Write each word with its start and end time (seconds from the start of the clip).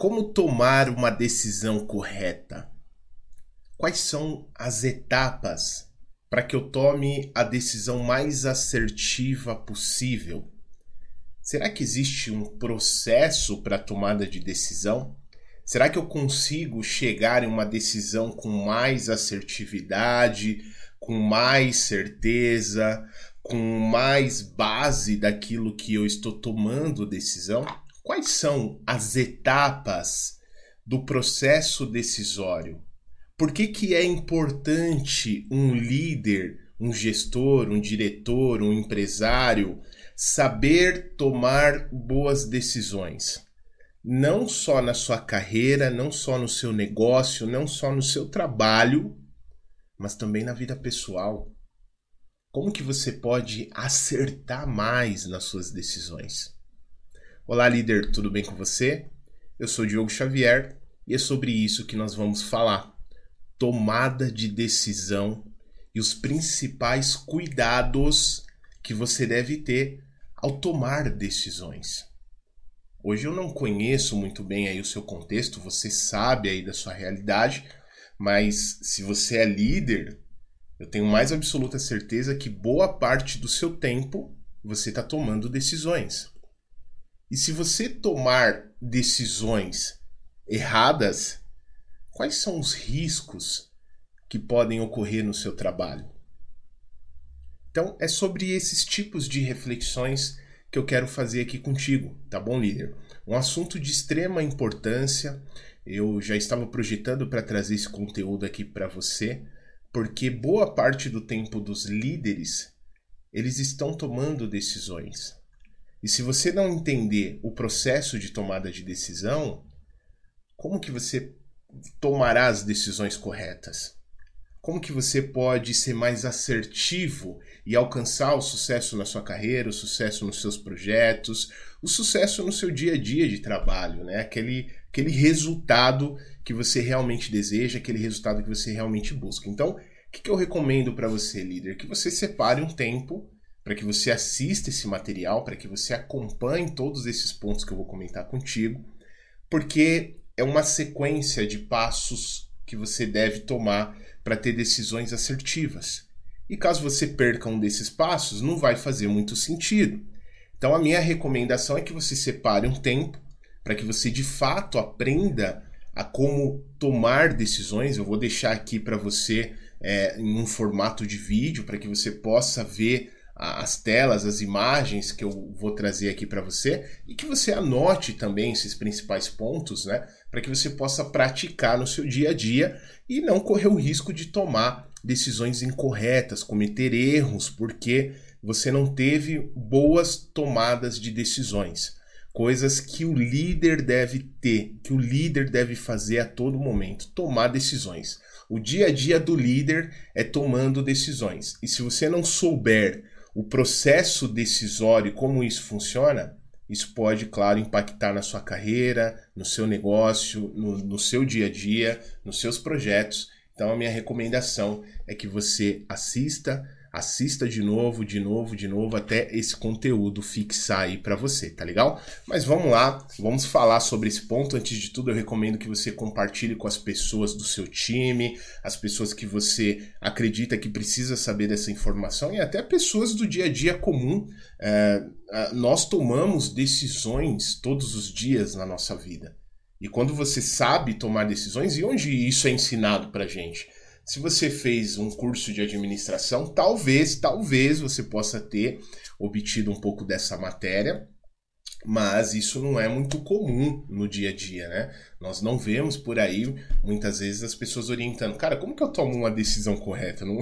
Como 0.00 0.32
tomar 0.32 0.88
uma 0.88 1.10
decisão 1.10 1.86
correta? 1.86 2.70
Quais 3.76 3.98
são 3.98 4.48
as 4.54 4.82
etapas 4.82 5.90
para 6.30 6.42
que 6.42 6.56
eu 6.56 6.70
tome 6.70 7.30
a 7.34 7.42
decisão 7.42 7.98
mais 7.98 8.46
assertiva 8.46 9.54
possível? 9.54 10.50
Será 11.42 11.68
que 11.68 11.82
existe 11.82 12.30
um 12.30 12.46
processo 12.46 13.62
para 13.62 13.78
tomada 13.78 14.26
de 14.26 14.40
decisão? 14.40 15.18
Será 15.66 15.90
que 15.90 15.98
eu 15.98 16.06
consigo 16.06 16.82
chegar 16.82 17.44
em 17.44 17.46
uma 17.46 17.66
decisão 17.66 18.32
com 18.32 18.48
mais 18.48 19.10
assertividade, 19.10 20.62
com 20.98 21.20
mais 21.20 21.76
certeza, 21.76 23.06
com 23.42 23.78
mais 23.78 24.40
base 24.40 25.18
daquilo 25.18 25.76
que 25.76 25.92
eu 25.92 26.06
estou 26.06 26.40
tomando 26.40 27.04
decisão? 27.04 27.66
Quais 28.10 28.30
são 28.30 28.82
as 28.84 29.14
etapas 29.14 30.40
do 30.84 31.04
processo 31.04 31.86
decisório? 31.86 32.82
Por 33.38 33.52
que, 33.52 33.68
que 33.68 33.94
é 33.94 34.02
importante 34.02 35.46
um 35.48 35.72
líder, 35.76 36.58
um 36.80 36.92
gestor, 36.92 37.68
um 37.70 37.80
diretor, 37.80 38.62
um 38.62 38.72
empresário 38.72 39.80
saber 40.16 41.14
tomar 41.14 41.88
boas 41.92 42.48
decisões? 42.48 43.46
Não 44.02 44.48
só 44.48 44.82
na 44.82 44.92
sua 44.92 45.20
carreira, 45.20 45.88
não 45.88 46.10
só 46.10 46.36
no 46.36 46.48
seu 46.48 46.72
negócio, 46.72 47.46
não 47.46 47.64
só 47.64 47.94
no 47.94 48.02
seu 48.02 48.28
trabalho, 48.28 49.16
mas 49.96 50.16
também 50.16 50.42
na 50.42 50.52
vida 50.52 50.74
pessoal. 50.74 51.48
Como 52.50 52.72
que 52.72 52.82
você 52.82 53.12
pode 53.12 53.70
acertar 53.72 54.66
mais 54.66 55.26
nas 55.26 55.44
suas 55.44 55.70
decisões? 55.70 56.58
Olá, 57.52 57.68
líder, 57.68 58.12
tudo 58.12 58.30
bem 58.30 58.44
com 58.44 58.54
você? 58.54 59.06
Eu 59.58 59.66
sou 59.66 59.84
Diogo 59.84 60.08
Xavier 60.08 60.78
e 61.04 61.16
é 61.16 61.18
sobre 61.18 61.50
isso 61.50 61.84
que 61.84 61.96
nós 61.96 62.14
vamos 62.14 62.42
falar. 62.42 62.96
Tomada 63.58 64.30
de 64.30 64.46
decisão 64.46 65.44
e 65.92 65.98
os 65.98 66.14
principais 66.14 67.16
cuidados 67.16 68.46
que 68.80 68.94
você 68.94 69.26
deve 69.26 69.56
ter 69.56 70.00
ao 70.36 70.60
tomar 70.60 71.10
decisões. 71.10 72.06
Hoje 73.02 73.26
eu 73.26 73.34
não 73.34 73.52
conheço 73.52 74.16
muito 74.16 74.44
bem 74.44 74.68
aí 74.68 74.80
o 74.80 74.84
seu 74.84 75.02
contexto, 75.02 75.58
você 75.58 75.90
sabe 75.90 76.48
aí 76.48 76.64
da 76.64 76.72
sua 76.72 76.92
realidade, 76.92 77.64
mas 78.16 78.78
se 78.80 79.02
você 79.02 79.38
é 79.38 79.44
líder, 79.44 80.20
eu 80.78 80.86
tenho 80.86 81.06
mais 81.06 81.32
absoluta 81.32 81.80
certeza 81.80 82.36
que 82.36 82.48
boa 82.48 82.96
parte 82.96 83.38
do 83.38 83.48
seu 83.48 83.76
tempo 83.76 84.38
você 84.62 84.90
está 84.90 85.02
tomando 85.02 85.48
decisões. 85.48 86.30
E 87.30 87.36
se 87.36 87.52
você 87.52 87.88
tomar 87.88 88.72
decisões 88.82 90.00
erradas, 90.48 91.38
quais 92.10 92.34
são 92.34 92.58
os 92.58 92.74
riscos 92.74 93.70
que 94.28 94.36
podem 94.36 94.80
ocorrer 94.80 95.24
no 95.24 95.32
seu 95.32 95.54
trabalho? 95.54 96.10
Então, 97.70 97.96
é 98.00 98.08
sobre 98.08 98.50
esses 98.50 98.84
tipos 98.84 99.28
de 99.28 99.38
reflexões 99.40 100.40
que 100.72 100.78
eu 100.78 100.84
quero 100.84 101.06
fazer 101.06 101.40
aqui 101.42 101.56
contigo, 101.56 102.18
tá 102.28 102.40
bom, 102.40 102.58
líder? 102.58 102.96
Um 103.24 103.36
assunto 103.36 103.78
de 103.78 103.92
extrema 103.92 104.42
importância. 104.42 105.40
Eu 105.86 106.20
já 106.20 106.36
estava 106.36 106.66
projetando 106.66 107.28
para 107.28 107.44
trazer 107.44 107.76
esse 107.76 107.88
conteúdo 107.88 108.44
aqui 108.44 108.64
para 108.64 108.88
você, 108.88 109.46
porque 109.92 110.28
boa 110.28 110.74
parte 110.74 111.08
do 111.08 111.20
tempo 111.20 111.60
dos 111.60 111.86
líderes 111.86 112.72
eles 113.32 113.60
estão 113.60 113.96
tomando 113.96 114.48
decisões. 114.48 115.39
E 116.02 116.08
se 116.08 116.22
você 116.22 116.50
não 116.50 116.68
entender 116.68 117.38
o 117.42 117.52
processo 117.52 118.18
de 118.18 118.30
tomada 118.30 118.70
de 118.70 118.82
decisão, 118.82 119.64
como 120.56 120.80
que 120.80 120.90
você 120.90 121.34
tomará 122.00 122.46
as 122.46 122.62
decisões 122.62 123.16
corretas? 123.16 123.98
Como 124.60 124.80
que 124.80 124.92
você 124.92 125.22
pode 125.22 125.72
ser 125.72 125.94
mais 125.94 126.24
assertivo 126.24 127.38
e 127.64 127.74
alcançar 127.74 128.34
o 128.34 128.42
sucesso 128.42 128.96
na 128.96 129.06
sua 129.06 129.22
carreira, 129.22 129.70
o 129.70 129.72
sucesso 129.72 130.26
nos 130.26 130.40
seus 130.40 130.58
projetos, 130.58 131.50
o 131.82 131.88
sucesso 131.88 132.44
no 132.44 132.52
seu 132.52 132.70
dia 132.70 132.94
a 132.94 132.98
dia 132.98 133.26
de 133.26 133.38
trabalho, 133.38 134.04
né? 134.04 134.20
Aquele, 134.20 134.70
aquele 134.88 135.10
resultado 135.10 136.16
que 136.44 136.52
você 136.52 136.80
realmente 136.80 137.32
deseja, 137.32 137.78
aquele 137.78 137.98
resultado 137.98 138.42
que 138.42 138.48
você 138.48 138.72
realmente 138.72 139.14
busca. 139.14 139.48
Então, 139.48 139.70
o 139.70 140.10
que, 140.10 140.20
que 140.20 140.30
eu 140.30 140.36
recomendo 140.36 140.94
para 140.94 141.08
você, 141.08 141.42
líder? 141.42 141.76
Que 141.76 141.86
você 141.86 142.10
separe 142.10 142.60
um 142.60 142.74
tempo 142.74 143.30
para 143.70 143.76
que 143.76 143.84
você 143.84 144.10
assista 144.10 144.68
esse 144.68 144.88
material, 144.88 145.44
para 145.44 145.54
que 145.54 145.68
você 145.68 145.94
acompanhe 145.94 146.74
todos 146.74 147.06
esses 147.06 147.32
pontos 147.32 147.64
que 147.64 147.70
eu 147.70 147.76
vou 147.76 147.86
comentar 147.86 148.26
contigo, 148.26 148.84
porque 149.48 150.16
é 150.36 150.42
uma 150.42 150.64
sequência 150.64 151.46
de 151.46 151.56
passos 151.56 152.50
que 152.66 152.74
você 152.74 153.06
deve 153.06 153.38
tomar 153.42 153.96
para 154.24 154.36
ter 154.36 154.54
decisões 154.54 155.12
assertivas. 155.12 156.04
E 156.48 156.56
caso 156.56 156.82
você 156.82 157.06
perca 157.06 157.48
um 157.48 157.60
desses 157.60 157.88
passos, 157.88 158.42
não 158.42 158.56
vai 158.56 158.74
fazer 158.74 159.06
muito 159.06 159.36
sentido. 159.36 160.04
Então, 160.58 160.74
a 160.74 160.80
minha 160.80 160.98
recomendação 160.98 161.78
é 161.78 161.80
que 161.80 161.92
você 161.92 162.16
separe 162.16 162.66
um 162.66 162.74
tempo 162.74 163.20
para 163.62 163.76
que 163.76 163.84
você 163.84 164.10
de 164.10 164.24
fato 164.24 164.80
aprenda 164.80 165.64
a 165.94 166.02
como 166.02 166.64
tomar 166.76 167.34
decisões. 167.34 167.98
Eu 167.98 168.04
vou 168.04 168.16
deixar 168.16 168.50
aqui 168.50 168.80
para 168.80 168.96
você 168.96 169.52
é, 169.80 170.18
em 170.18 170.40
um 170.40 170.44
formato 170.44 171.06
de 171.06 171.16
vídeo 171.16 171.62
para 171.62 171.78
que 171.78 171.86
você 171.86 172.10
possa 172.10 172.64
ver 172.64 173.19
as 173.42 173.80
telas, 173.80 174.26
as 174.26 174.42
imagens 174.42 175.12
que 175.12 175.24
eu 175.24 175.30
vou 175.58 175.74
trazer 175.74 176.10
aqui 176.10 176.26
para 176.26 176.42
você 176.42 176.84
e 177.08 177.14
que 177.14 177.24
você 177.24 177.54
anote 177.54 178.12
também 178.12 178.52
esses 178.52 178.74
principais 178.74 179.30
pontos, 179.30 179.86
né, 179.86 180.06
para 180.30 180.42
que 180.42 180.48
você 180.48 180.68
possa 180.68 181.06
praticar 181.06 181.78
no 181.78 181.86
seu 181.86 182.06
dia 182.06 182.30
a 182.30 182.34
dia 182.34 182.78
e 183.08 183.22
não 183.22 183.40
correr 183.40 183.68
o 183.68 183.76
risco 183.76 184.12
de 184.12 184.26
tomar 184.26 184.90
decisões 185.02 185.62
incorretas, 185.62 186.42
cometer 186.42 186.92
erros, 186.92 187.48
porque 187.48 188.12
você 188.42 188.70
não 188.70 188.94
teve 188.94 189.50
boas 189.56 190.16
tomadas 190.16 191.00
de 191.00 191.10
decisões. 191.10 191.98
Coisas 192.34 192.78
que 192.78 193.06
o 193.06 193.14
líder 193.14 193.80
deve 193.80 194.20
ter, 194.40 194.78
que 194.84 194.92
o 194.92 194.98
líder 194.98 195.48
deve 195.50 195.74
fazer 195.74 196.18
a 196.18 196.26
todo 196.26 196.60
momento, 196.60 197.08
tomar 197.14 197.48
decisões. 197.48 198.20
O 198.50 198.58
dia 198.58 198.88
a 198.88 198.92
dia 198.92 199.18
do 199.18 199.34
líder 199.34 199.92
é 200.14 200.22
tomando 200.22 200.82
decisões. 200.82 201.56
E 201.62 201.66
se 201.66 201.80
você 201.80 202.08
não 202.08 202.22
souber 202.22 203.04
o 203.34 203.44
processo 203.44 204.26
decisório, 204.26 205.12
como 205.12 205.44
isso 205.44 205.62
funciona, 205.62 206.36
isso 206.68 206.94
pode, 206.94 207.26
claro, 207.26 207.58
impactar 207.58 208.12
na 208.12 208.22
sua 208.22 208.40
carreira, 208.40 209.20
no 209.34 209.44
seu 209.44 209.66
negócio, 209.66 210.52
no, 210.54 210.78
no 210.78 210.98
seu 210.98 211.24
dia 211.24 211.46
a 211.46 211.50
dia, 211.50 212.00
nos 212.24 212.40
seus 212.40 212.58
projetos. 212.58 213.28
Então, 213.52 213.72
a 213.72 213.76
minha 213.76 213.90
recomendação 213.90 214.82
é 215.06 215.14
que 215.14 215.26
você 215.26 215.84
assista 215.88 216.64
assista 216.92 217.48
de 217.48 217.62
novo, 217.62 218.04
de 218.04 218.18
novo, 218.18 218.56
de 218.56 218.66
novo, 218.66 218.96
até 218.96 219.34
esse 219.36 219.56
conteúdo 219.56 220.22
fixar 220.22 220.80
aí 220.80 220.98
para 220.98 221.14
você, 221.14 221.50
tá 221.50 221.64
legal? 221.64 222.02
Mas 222.26 222.44
vamos 222.44 222.70
lá, 222.70 223.06
vamos 223.18 223.44
falar 223.44 223.80
sobre 223.80 224.08
esse 224.08 224.22
ponto. 224.22 224.56
Antes 224.56 224.76
de 224.78 224.90
tudo, 224.90 225.10
eu 225.10 225.14
recomendo 225.14 225.58
que 225.58 225.68
você 225.68 225.92
compartilhe 225.92 226.56
com 226.56 226.66
as 226.66 226.76
pessoas 226.76 227.34
do 227.34 227.44
seu 227.44 227.66
time, 227.66 228.38
as 228.62 228.76
pessoas 228.76 229.14
que 229.14 229.26
você 229.26 229.88
acredita 230.00 230.58
que 230.58 230.68
precisa 230.68 231.16
saber 231.16 231.48
dessa 231.48 231.70
informação 231.70 232.32
e 232.32 232.40
até 232.40 232.62
pessoas 232.62 233.14
do 233.14 233.26
dia 233.26 233.44
a 233.44 233.52
dia 233.52 233.74
comum. 233.74 234.26
É, 234.60 235.04
nós 235.52 235.88
tomamos 235.88 236.52
decisões 236.52 237.54
todos 237.60 237.94
os 237.94 238.12
dias 238.12 238.54
na 238.54 238.66
nossa 238.66 238.96
vida. 238.96 239.36
E 239.80 239.88
quando 239.88 240.14
você 240.14 240.42
sabe 240.42 240.94
tomar 240.94 241.24
decisões, 241.24 241.78
e 241.78 241.84
onde 241.84 242.10
isso 242.10 242.46
é 242.46 242.50
ensinado 242.50 243.08
pra 243.08 243.26
gente? 243.26 243.66
Se 244.10 244.18
você 244.18 244.50
fez 244.50 244.98
um 244.98 245.08
curso 245.08 245.52
de 245.52 245.60
administração, 245.60 246.52
talvez, 246.52 247.14
talvez 247.14 247.78
você 247.78 248.02
possa 248.02 248.40
ter 248.40 248.80
obtido 249.16 249.70
um 249.70 249.80
pouco 249.80 250.04
dessa 250.04 250.36
matéria, 250.36 251.08
mas 251.86 252.34
isso 252.34 252.60
não 252.60 252.80
é 252.80 252.88
muito 252.88 253.20
comum 253.20 253.86
no 253.88 254.08
dia 254.08 254.30
a 254.30 254.34
dia, 254.34 254.68
né? 254.68 254.92
Nós 255.20 255.40
não 255.40 255.56
vemos 255.56 255.96
por 255.96 256.18
aí 256.18 256.52
muitas 256.82 257.20
vezes 257.20 257.44
as 257.44 257.54
pessoas 257.54 257.88
orientando, 257.88 258.36
cara, 258.36 258.56
como 258.56 258.74
que 258.74 258.82
eu 258.82 258.88
tomo 258.88 259.14
uma 259.14 259.30
decisão 259.30 259.76
correta? 259.76 260.24
Não, 260.26 260.40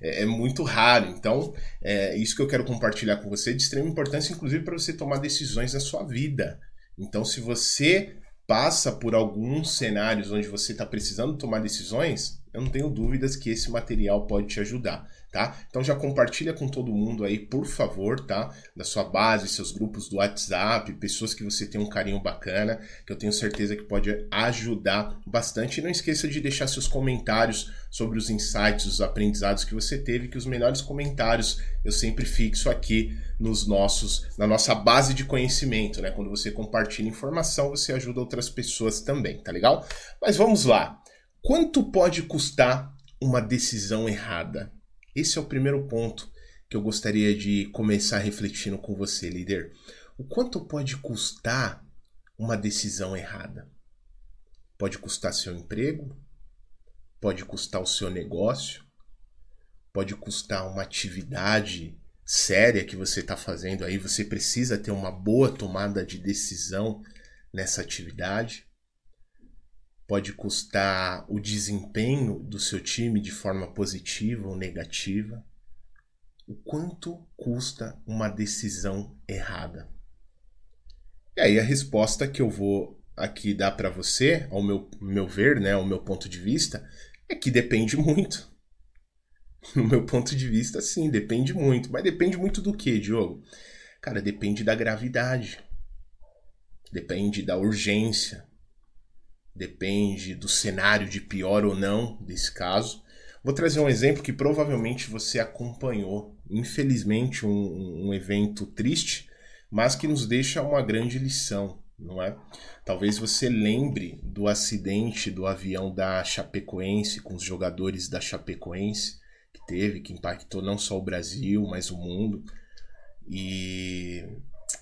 é, 0.00 0.22
é, 0.22 0.24
muito 0.24 0.62
raro. 0.62 1.10
Então, 1.10 1.52
é 1.82 2.16
isso 2.16 2.34
que 2.34 2.40
eu 2.40 2.48
quero 2.48 2.64
compartilhar 2.64 3.18
com 3.18 3.28
você 3.28 3.52
de 3.52 3.62
extrema 3.62 3.90
importância, 3.90 4.32
inclusive 4.32 4.64
para 4.64 4.78
você 4.78 4.94
tomar 4.94 5.18
decisões 5.18 5.74
na 5.74 5.80
sua 5.80 6.02
vida. 6.02 6.58
Então, 6.96 7.26
se 7.26 7.42
você 7.42 8.16
passa 8.46 8.90
por 8.90 9.14
alguns 9.14 9.76
cenários 9.76 10.32
onde 10.32 10.48
você 10.48 10.72
está 10.72 10.86
precisando 10.86 11.36
tomar 11.36 11.60
decisões, 11.60 12.41
eu 12.52 12.60
não 12.60 12.68
tenho 12.68 12.90
dúvidas 12.90 13.36
que 13.36 13.50
esse 13.50 13.70
material 13.70 14.26
pode 14.26 14.48
te 14.48 14.60
ajudar, 14.60 15.08
tá? 15.30 15.56
Então 15.68 15.82
já 15.82 15.94
compartilha 15.94 16.52
com 16.52 16.68
todo 16.68 16.92
mundo 16.92 17.24
aí, 17.24 17.38
por 17.38 17.66
favor, 17.66 18.20
tá? 18.20 18.54
Da 18.76 18.84
sua 18.84 19.04
base, 19.04 19.48
seus 19.48 19.72
grupos 19.72 20.08
do 20.08 20.16
WhatsApp, 20.16 20.92
pessoas 20.94 21.32
que 21.32 21.42
você 21.42 21.66
tem 21.66 21.80
um 21.80 21.88
carinho 21.88 22.20
bacana, 22.20 22.78
que 23.06 23.12
eu 23.12 23.16
tenho 23.16 23.32
certeza 23.32 23.74
que 23.74 23.84
pode 23.84 24.26
ajudar 24.30 25.18
bastante. 25.26 25.78
E 25.78 25.82
não 25.82 25.90
esqueça 25.90 26.28
de 26.28 26.40
deixar 26.40 26.66
seus 26.66 26.86
comentários 26.86 27.72
sobre 27.90 28.18
os 28.18 28.30
insights, 28.30 28.86
os 28.86 29.00
aprendizados 29.00 29.64
que 29.64 29.74
você 29.74 29.98
teve, 29.98 30.28
que 30.28 30.38
os 30.38 30.46
melhores 30.46 30.82
comentários 30.82 31.60
eu 31.84 31.92
sempre 31.92 32.24
fixo 32.24 32.70
aqui 32.70 33.16
nos 33.40 33.66
nossos, 33.66 34.28
na 34.38 34.46
nossa 34.46 34.74
base 34.74 35.14
de 35.14 35.24
conhecimento, 35.24 36.00
né? 36.00 36.10
Quando 36.10 36.30
você 36.30 36.50
compartilha 36.50 37.08
informação, 37.08 37.70
você 37.70 37.92
ajuda 37.92 38.20
outras 38.20 38.48
pessoas 38.48 39.00
também, 39.00 39.42
tá 39.42 39.50
legal? 39.50 39.86
Mas 40.20 40.36
vamos 40.36 40.64
lá. 40.64 41.01
Quanto 41.44 41.90
pode 41.90 42.22
custar 42.22 42.96
uma 43.20 43.40
decisão 43.40 44.08
errada? 44.08 44.72
Esse 45.12 45.38
é 45.38 45.40
o 45.40 45.46
primeiro 45.46 45.88
ponto 45.88 46.30
que 46.70 46.76
eu 46.76 46.80
gostaria 46.80 47.36
de 47.36 47.66
começar 47.72 48.18
refletindo 48.18 48.78
com 48.78 48.94
você, 48.94 49.28
líder. 49.28 49.72
O 50.16 50.22
quanto 50.22 50.64
pode 50.64 50.96
custar 50.98 51.84
uma 52.38 52.56
decisão 52.56 53.16
errada? 53.16 53.68
Pode 54.78 54.98
custar 54.98 55.34
seu 55.34 55.52
emprego? 55.52 56.16
Pode 57.20 57.44
custar 57.44 57.82
o 57.82 57.86
seu 57.86 58.08
negócio? 58.08 58.84
Pode 59.92 60.14
custar 60.14 60.70
uma 60.70 60.82
atividade 60.82 62.00
séria 62.24 62.84
que 62.84 62.94
você 62.94 63.18
está 63.18 63.36
fazendo 63.36 63.84
aí? 63.84 63.98
Você 63.98 64.24
precisa 64.24 64.78
ter 64.78 64.92
uma 64.92 65.10
boa 65.10 65.50
tomada 65.50 66.06
de 66.06 66.18
decisão 66.18 67.02
nessa 67.52 67.80
atividade? 67.80 68.64
Pode 70.06 70.32
custar 70.32 71.24
o 71.28 71.40
desempenho 71.40 72.38
do 72.38 72.58
seu 72.58 72.80
time 72.80 73.20
de 73.20 73.30
forma 73.30 73.72
positiva 73.72 74.48
ou 74.48 74.56
negativa. 74.56 75.44
O 76.46 76.54
quanto 76.54 77.26
custa 77.36 78.00
uma 78.06 78.28
decisão 78.28 79.16
errada? 79.28 79.88
E 81.36 81.40
aí 81.40 81.58
a 81.58 81.62
resposta 81.62 82.28
que 82.28 82.42
eu 82.42 82.50
vou 82.50 83.00
aqui 83.16 83.54
dar 83.54 83.72
para 83.72 83.90
você, 83.90 84.46
ao 84.50 84.62
meu, 84.62 84.90
meu 85.00 85.26
ver, 85.26 85.60
né, 85.60 85.72
ao 85.72 85.86
meu 85.86 86.02
ponto 86.02 86.28
de 86.28 86.38
vista, 86.38 86.86
é 87.28 87.34
que 87.34 87.50
depende 87.50 87.96
muito. 87.96 88.50
No 89.76 89.86
meu 89.86 90.04
ponto 90.04 90.34
de 90.34 90.48
vista, 90.48 90.80
sim, 90.80 91.08
depende 91.08 91.54
muito. 91.54 91.92
Mas 91.92 92.02
depende 92.02 92.36
muito 92.36 92.60
do 92.60 92.76
que, 92.76 92.98
Diogo? 92.98 93.44
Cara, 94.00 94.20
depende 94.20 94.64
da 94.64 94.74
gravidade. 94.74 95.60
Depende 96.90 97.44
da 97.44 97.56
urgência 97.56 98.44
depende 99.54 100.34
do 100.34 100.48
cenário 100.48 101.08
de 101.08 101.20
pior 101.20 101.64
ou 101.64 101.74
não 101.74 102.16
desse 102.20 102.52
caso. 102.52 103.02
Vou 103.44 103.54
trazer 103.54 103.80
um 103.80 103.88
exemplo 103.88 104.22
que 104.22 104.32
provavelmente 104.32 105.10
você 105.10 105.40
acompanhou, 105.40 106.36
infelizmente, 106.48 107.44
um, 107.44 108.08
um 108.08 108.14
evento 108.14 108.66
triste, 108.66 109.28
mas 109.70 109.96
que 109.96 110.06
nos 110.06 110.26
deixa 110.26 110.62
uma 110.62 110.80
grande 110.80 111.18
lição, 111.18 111.78
não 111.98 112.22
é? 112.22 112.36
Talvez 112.84 113.18
você 113.18 113.48
lembre 113.48 114.20
do 114.22 114.46
acidente 114.46 115.30
do 115.30 115.46
avião 115.46 115.92
da 115.92 116.22
Chapecoense 116.22 117.20
com 117.20 117.34
os 117.34 117.42
jogadores 117.42 118.08
da 118.08 118.20
Chapecoense 118.20 119.20
que 119.52 119.66
teve, 119.66 120.00
que 120.00 120.12
impactou 120.12 120.62
não 120.62 120.78
só 120.78 120.98
o 120.98 121.02
Brasil, 121.04 121.66
mas 121.66 121.90
o 121.90 121.96
mundo. 121.96 122.44
E 123.28 124.24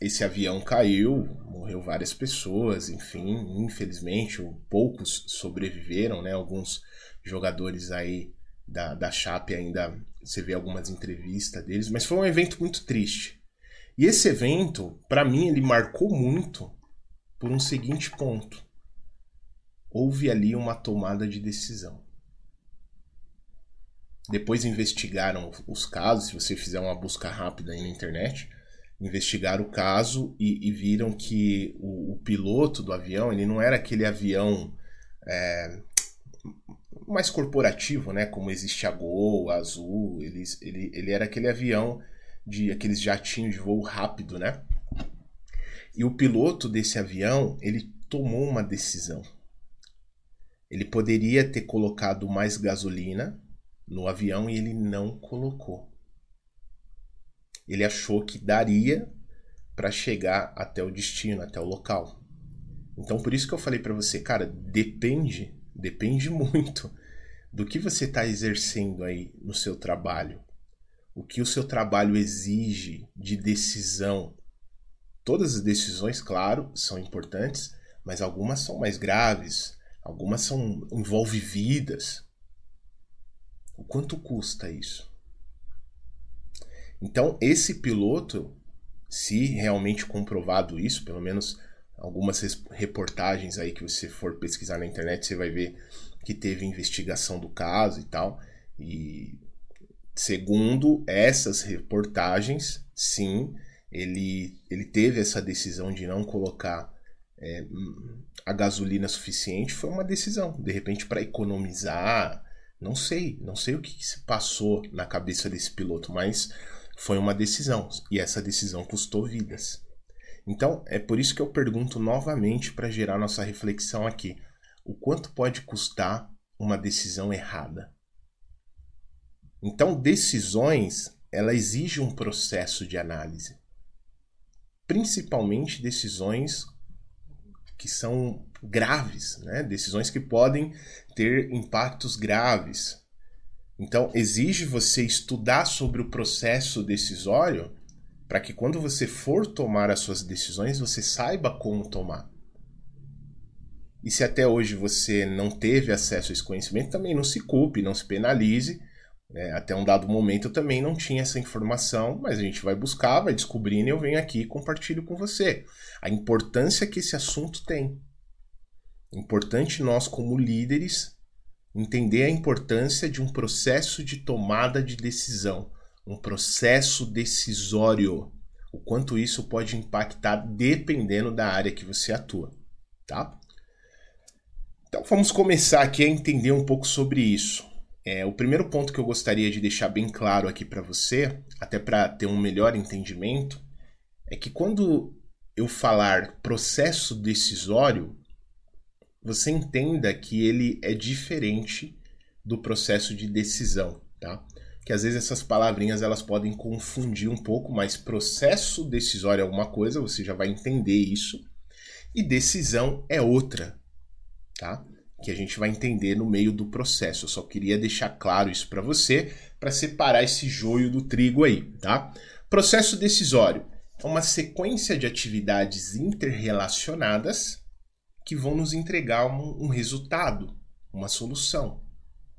esse 0.00 0.24
avião 0.24 0.60
caiu, 0.60 1.24
morreu 1.44 1.80
várias 1.80 2.12
pessoas, 2.12 2.88
enfim, 2.88 3.62
infelizmente 3.64 4.42
poucos 4.68 5.24
sobreviveram, 5.28 6.22
né? 6.22 6.32
Alguns 6.32 6.82
jogadores 7.22 7.90
aí 7.90 8.32
da, 8.66 8.94
da 8.94 9.10
Chape 9.10 9.54
ainda 9.54 9.98
você 10.22 10.42
vê 10.42 10.52
algumas 10.52 10.90
entrevistas 10.90 11.64
deles, 11.64 11.88
mas 11.88 12.04
foi 12.04 12.18
um 12.18 12.24
evento 12.24 12.58
muito 12.60 12.84
triste. 12.84 13.40
E 13.96 14.04
esse 14.04 14.28
evento, 14.28 14.98
para 15.08 15.24
mim, 15.24 15.48
ele 15.48 15.60
marcou 15.60 16.10
muito 16.10 16.70
por 17.38 17.50
um 17.50 17.58
seguinte 17.58 18.10
ponto. 18.10 18.64
Houve 19.90 20.30
ali 20.30 20.54
uma 20.54 20.74
tomada 20.74 21.26
de 21.26 21.40
decisão. 21.40 22.04
Depois 24.28 24.64
investigaram 24.64 25.50
os 25.66 25.84
casos, 25.84 26.28
se 26.28 26.34
você 26.34 26.54
fizer 26.54 26.78
uma 26.78 26.94
busca 26.94 27.28
rápida 27.28 27.72
aí 27.72 27.80
na 27.80 27.88
internet, 27.88 28.48
investigaram 29.00 29.64
o 29.64 29.70
caso 29.70 30.36
e, 30.38 30.68
e 30.68 30.70
viram 30.70 31.10
que 31.10 31.74
o, 31.80 32.12
o, 32.12 32.16
piloto 32.18 32.82
do 32.82 32.92
avião 32.92 33.32
ele 33.32 33.46
não 33.46 33.60
era 33.60 33.76
aquele 33.76 34.04
avião 34.04 34.74
é, 35.26 35.80
mais 37.06 37.30
corporativo, 37.30 38.12
né? 38.12 38.26
Como 38.26 38.50
existe 38.50 38.86
a 38.86 38.90
Gol, 38.90 39.50
a 39.50 39.56
Azul, 39.56 40.22
ele, 40.22 40.44
ele, 40.60 40.90
ele 40.92 41.10
era 41.12 41.24
aquele 41.24 41.48
avião 41.48 42.02
de 42.46 42.70
aqueles 42.70 43.00
jatinhos 43.00 43.54
de 43.54 43.60
voo 43.60 43.80
rápido, 43.80 44.38
né? 44.38 44.62
E 45.96 46.04
o 46.04 46.14
piloto 46.14 46.68
desse 46.68 46.98
avião 46.98 47.56
ele 47.62 47.90
tomou 48.08 48.48
uma 48.48 48.62
decisão. 48.62 49.22
Ele 50.70 50.84
poderia 50.84 51.48
ter 51.48 51.62
colocado 51.62 52.28
mais 52.28 52.56
gasolina 52.56 53.40
no 53.88 54.06
avião 54.06 54.48
e 54.48 54.56
ele 54.56 54.72
não 54.72 55.18
colocou 55.18 55.89
ele 57.72 57.84
achou 57.84 58.24
que 58.24 58.38
daria 58.38 59.08
para 59.76 59.90
chegar 59.90 60.52
até 60.56 60.82
o 60.82 60.90
destino, 60.90 61.42
até 61.42 61.60
o 61.60 61.64
local. 61.64 62.20
Então 62.98 63.22
por 63.22 63.32
isso 63.32 63.46
que 63.46 63.54
eu 63.54 63.58
falei 63.58 63.78
para 63.78 63.94
você, 63.94 64.20
cara, 64.20 64.46
depende, 64.46 65.54
depende 65.74 66.28
muito 66.30 66.90
do 67.52 67.64
que 67.64 67.78
você 67.78 68.04
está 68.04 68.26
exercendo 68.26 69.04
aí 69.04 69.32
no 69.40 69.54
seu 69.54 69.76
trabalho. 69.76 70.40
O 71.14 71.24
que 71.24 71.40
o 71.40 71.46
seu 71.46 71.64
trabalho 71.64 72.16
exige 72.16 73.08
de 73.16 73.36
decisão. 73.36 74.36
Todas 75.24 75.56
as 75.56 75.60
decisões, 75.60 76.20
claro, 76.20 76.70
são 76.74 76.98
importantes, 76.98 77.74
mas 78.04 78.22
algumas 78.22 78.60
são 78.60 78.78
mais 78.78 78.96
graves, 78.96 79.76
algumas 80.02 80.42
são 80.42 80.86
envolvem 80.92 81.40
vidas. 81.40 82.24
O 83.76 83.84
quanto 83.84 84.16
custa 84.18 84.70
isso? 84.70 85.09
Então, 87.00 87.38
esse 87.40 87.76
piloto, 87.76 88.54
se 89.08 89.46
realmente 89.46 90.04
comprovado 90.04 90.78
isso, 90.78 91.04
pelo 91.04 91.20
menos 91.20 91.58
algumas 91.96 92.40
reportagens 92.70 93.58
aí 93.58 93.72
que 93.72 93.82
você 93.82 94.08
for 94.08 94.36
pesquisar 94.36 94.78
na 94.78 94.86
internet, 94.86 95.26
você 95.26 95.36
vai 95.36 95.50
ver 95.50 95.76
que 96.24 96.34
teve 96.34 96.64
investigação 96.64 97.38
do 97.38 97.48
caso 97.48 98.00
e 98.00 98.04
tal. 98.04 98.40
E 98.78 99.38
segundo 100.14 101.02
essas 101.06 101.62
reportagens, 101.62 102.84
sim, 102.94 103.54
ele, 103.90 104.60
ele 104.70 104.84
teve 104.84 105.20
essa 105.20 105.40
decisão 105.40 105.92
de 105.92 106.06
não 106.06 106.24
colocar 106.24 106.92
é, 107.38 107.66
a 108.44 108.52
gasolina 108.52 109.08
suficiente. 109.08 109.72
Foi 109.72 109.90
uma 109.90 110.04
decisão, 110.04 110.56
de 110.58 110.72
repente, 110.72 111.06
para 111.06 111.22
economizar. 111.22 112.44
Não 112.80 112.94
sei, 112.94 113.38
não 113.42 113.56
sei 113.56 113.74
o 113.74 113.80
que, 113.80 113.94
que 113.94 114.06
se 114.06 114.20
passou 114.20 114.82
na 114.92 115.04
cabeça 115.04 115.50
desse 115.50 115.70
piloto, 115.70 116.12
mas 116.12 116.50
foi 117.00 117.16
uma 117.16 117.34
decisão 117.34 117.88
e 118.10 118.20
essa 118.20 118.42
decisão 118.42 118.84
custou 118.84 119.26
vidas. 119.26 119.82
Então, 120.46 120.84
é 120.86 120.98
por 120.98 121.18
isso 121.18 121.34
que 121.34 121.40
eu 121.40 121.50
pergunto 121.50 121.98
novamente 121.98 122.74
para 122.74 122.90
gerar 122.90 123.18
nossa 123.18 123.42
reflexão 123.42 124.06
aqui: 124.06 124.36
o 124.84 124.94
quanto 124.94 125.32
pode 125.32 125.62
custar 125.62 126.30
uma 126.58 126.76
decisão 126.76 127.32
errada? 127.32 127.90
Então, 129.62 129.98
decisões, 129.98 131.18
ela 131.32 131.54
exige 131.54 132.00
um 132.00 132.14
processo 132.14 132.86
de 132.86 132.98
análise. 132.98 133.58
Principalmente 134.86 135.82
decisões 135.82 136.66
que 137.78 137.88
são 137.88 138.46
graves, 138.62 139.38
né? 139.38 139.62
Decisões 139.62 140.10
que 140.10 140.20
podem 140.20 140.74
ter 141.16 141.50
impactos 141.50 142.14
graves, 142.16 142.99
então, 143.80 144.10
exige 144.14 144.66
você 144.66 145.02
estudar 145.02 145.64
sobre 145.64 146.02
o 146.02 146.10
processo 146.10 146.82
decisório 146.82 147.72
para 148.28 148.38
que 148.38 148.52
quando 148.52 148.78
você 148.78 149.06
for 149.06 149.46
tomar 149.46 149.90
as 149.90 150.00
suas 150.00 150.22
decisões, 150.22 150.78
você 150.78 151.00
saiba 151.00 151.58
como 151.58 151.88
tomar. 151.88 152.30
E 154.04 154.10
se 154.10 154.22
até 154.22 154.46
hoje 154.46 154.74
você 154.74 155.24
não 155.24 155.50
teve 155.50 155.92
acesso 155.92 156.30
a 156.30 156.34
esse 156.34 156.44
conhecimento, 156.44 156.90
também 156.90 157.14
não 157.14 157.24
se 157.24 157.40
culpe, 157.40 157.80
não 157.80 157.94
se 157.94 158.04
penalize. 158.04 158.78
É, 159.32 159.52
até 159.52 159.74
um 159.74 159.84
dado 159.84 160.06
momento 160.06 160.48
eu 160.48 160.52
também 160.52 160.82
não 160.82 160.94
tinha 160.94 161.22
essa 161.22 161.38
informação, 161.38 162.18
mas 162.18 162.38
a 162.38 162.42
gente 162.42 162.62
vai 162.62 162.74
buscar, 162.74 163.20
vai 163.20 163.32
descobrindo 163.32 163.88
e 163.88 163.90
eu 163.90 163.98
venho 163.98 164.18
aqui 164.18 164.42
e 164.42 164.46
compartilho 164.46 165.04
com 165.04 165.16
você. 165.16 165.64
A 166.02 166.10
importância 166.10 166.86
que 166.86 166.98
esse 166.98 167.16
assunto 167.16 167.64
tem. 167.64 167.98
Importante 169.10 169.82
nós, 169.82 170.06
como 170.06 170.36
líderes, 170.36 171.18
entender 171.74 172.24
a 172.24 172.30
importância 172.30 173.08
de 173.08 173.22
um 173.22 173.28
processo 173.28 174.02
de 174.04 174.18
tomada 174.18 174.82
de 174.82 174.96
decisão, 174.96 175.70
um 176.06 176.16
processo 176.16 177.06
decisório, 177.06 178.32
o 178.72 178.78
quanto 178.78 179.18
isso 179.18 179.44
pode 179.44 179.76
impactar 179.76 180.36
dependendo 180.36 181.30
da 181.30 181.48
área 181.48 181.72
que 181.72 181.84
você 181.84 182.12
atua, 182.12 182.50
tá? 183.06 183.38
Então 184.88 185.04
vamos 185.04 185.30
começar 185.30 185.82
aqui 185.82 186.04
a 186.04 186.08
entender 186.08 186.50
um 186.50 186.64
pouco 186.64 186.86
sobre 186.86 187.20
isso. 187.20 187.64
É, 188.04 188.24
o 188.24 188.32
primeiro 188.32 188.68
ponto 188.68 188.92
que 188.92 188.98
eu 188.98 189.04
gostaria 189.04 189.50
de 189.50 189.60
deixar 189.60 189.88
bem 189.88 190.08
claro 190.08 190.48
aqui 190.48 190.64
para 190.64 190.82
você, 190.82 191.40
até 191.60 191.78
para 191.78 192.08
ter 192.08 192.26
um 192.26 192.36
melhor 192.36 192.74
entendimento, 192.74 193.62
é 194.26 194.36
que 194.36 194.50
quando 194.50 195.14
eu 195.56 195.68
falar 195.68 196.40
processo 196.42 197.14
decisório, 197.14 198.16
você 199.22 199.50
entenda 199.50 200.12
que 200.14 200.46
ele 200.46 200.78
é 200.82 200.94
diferente 200.94 201.98
do 202.44 202.58
processo 202.58 203.14
de 203.14 203.28
decisão, 203.28 204.00
tá? 204.18 204.42
Que 204.84 204.92
às 204.92 205.02
vezes 205.02 205.18
essas 205.18 205.42
palavrinhas 205.42 206.02
elas 206.02 206.22
podem 206.22 206.56
confundir 206.56 207.28
um 207.28 207.36
pouco, 207.36 207.70
mas 207.70 207.96
processo 207.96 208.82
decisório 208.82 209.42
é 209.42 209.44
uma 209.44 209.66
coisa, 209.66 210.00
você 210.00 210.24
já 210.24 210.32
vai 210.32 210.48
entender 210.48 210.96
isso, 210.96 211.44
e 212.14 212.22
decisão 212.22 213.04
é 213.08 213.20
outra, 213.20 213.78
tá? 214.58 214.84
Que 215.22 215.30
a 215.30 215.34
gente 215.34 215.58
vai 215.58 215.68
entender 215.68 216.16
no 216.16 216.28
meio 216.28 216.50
do 216.50 216.66
processo. 216.66 217.26
Eu 217.26 217.28
só 217.28 217.42
queria 217.42 217.76
deixar 217.78 218.08
claro 218.08 218.50
isso 218.50 218.68
para 218.68 218.80
você, 218.80 219.32
para 219.60 219.70
separar 219.70 220.24
esse 220.24 220.48
joio 220.48 220.90
do 220.90 221.02
trigo 221.02 221.44
aí, 221.44 221.62
tá? 221.78 222.12
Processo 222.48 222.96
decisório 222.96 223.66
é 224.02 224.06
uma 224.06 224.22
sequência 224.22 224.96
de 224.96 225.06
atividades 225.06 225.94
interrelacionadas 225.94 227.59
que 228.24 228.36
vão 228.36 228.56
nos 228.56 228.72
entregar 228.72 229.26
um, 229.26 229.64
um 229.64 229.68
resultado, 229.68 230.56
uma 230.92 231.08
solução. 231.08 231.82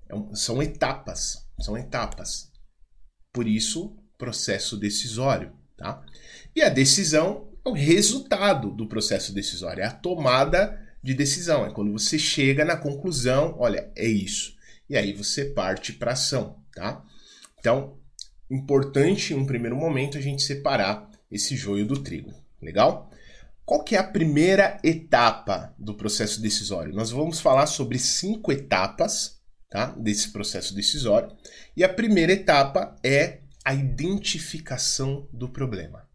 É 0.07 0.15
um, 0.15 0.33
são 0.35 0.61
etapas, 0.61 1.47
são 1.59 1.77
etapas. 1.77 2.51
Por 3.31 3.47
isso, 3.47 3.97
processo 4.17 4.77
decisório, 4.77 5.53
tá? 5.77 6.03
E 6.55 6.61
a 6.61 6.69
decisão 6.69 7.49
é 7.65 7.69
o 7.69 7.73
resultado 7.73 8.71
do 8.71 8.87
processo 8.87 9.33
decisório, 9.33 9.83
é 9.83 9.87
a 9.87 9.91
tomada 9.91 10.79
de 11.03 11.13
decisão, 11.13 11.65
é 11.65 11.71
quando 11.71 11.91
você 11.91 12.19
chega 12.19 12.63
na 12.63 12.77
conclusão, 12.77 13.55
olha, 13.57 13.91
é 13.95 14.05
isso. 14.05 14.55
E 14.89 14.97
aí 14.97 15.13
você 15.13 15.45
parte 15.45 15.93
para 15.93 16.11
ação, 16.11 16.59
tá? 16.75 17.03
Então, 17.59 17.97
importante 18.49 19.33
em 19.33 19.37
um 19.37 19.45
primeiro 19.45 19.75
momento 19.75 20.17
a 20.17 20.21
gente 20.21 20.43
separar 20.43 21.09
esse 21.31 21.55
joio 21.55 21.85
do 21.85 22.01
trigo. 22.01 22.33
Legal? 22.61 23.10
Qual 23.71 23.85
que 23.85 23.95
é 23.95 23.99
a 23.99 24.03
primeira 24.03 24.77
etapa 24.83 25.73
do 25.79 25.95
processo 25.95 26.41
decisório? 26.41 26.93
Nós 26.93 27.09
vamos 27.09 27.39
falar 27.39 27.67
sobre 27.67 27.97
cinco 27.97 28.51
etapas 28.51 29.41
tá, 29.69 29.91
desse 29.91 30.33
processo 30.33 30.75
decisório. 30.75 31.33
E 31.73 31.81
a 31.81 31.87
primeira 31.87 32.33
etapa 32.33 32.93
é 33.01 33.43
a 33.63 33.73
identificação 33.73 35.25
do 35.31 35.47
problema. 35.47 36.05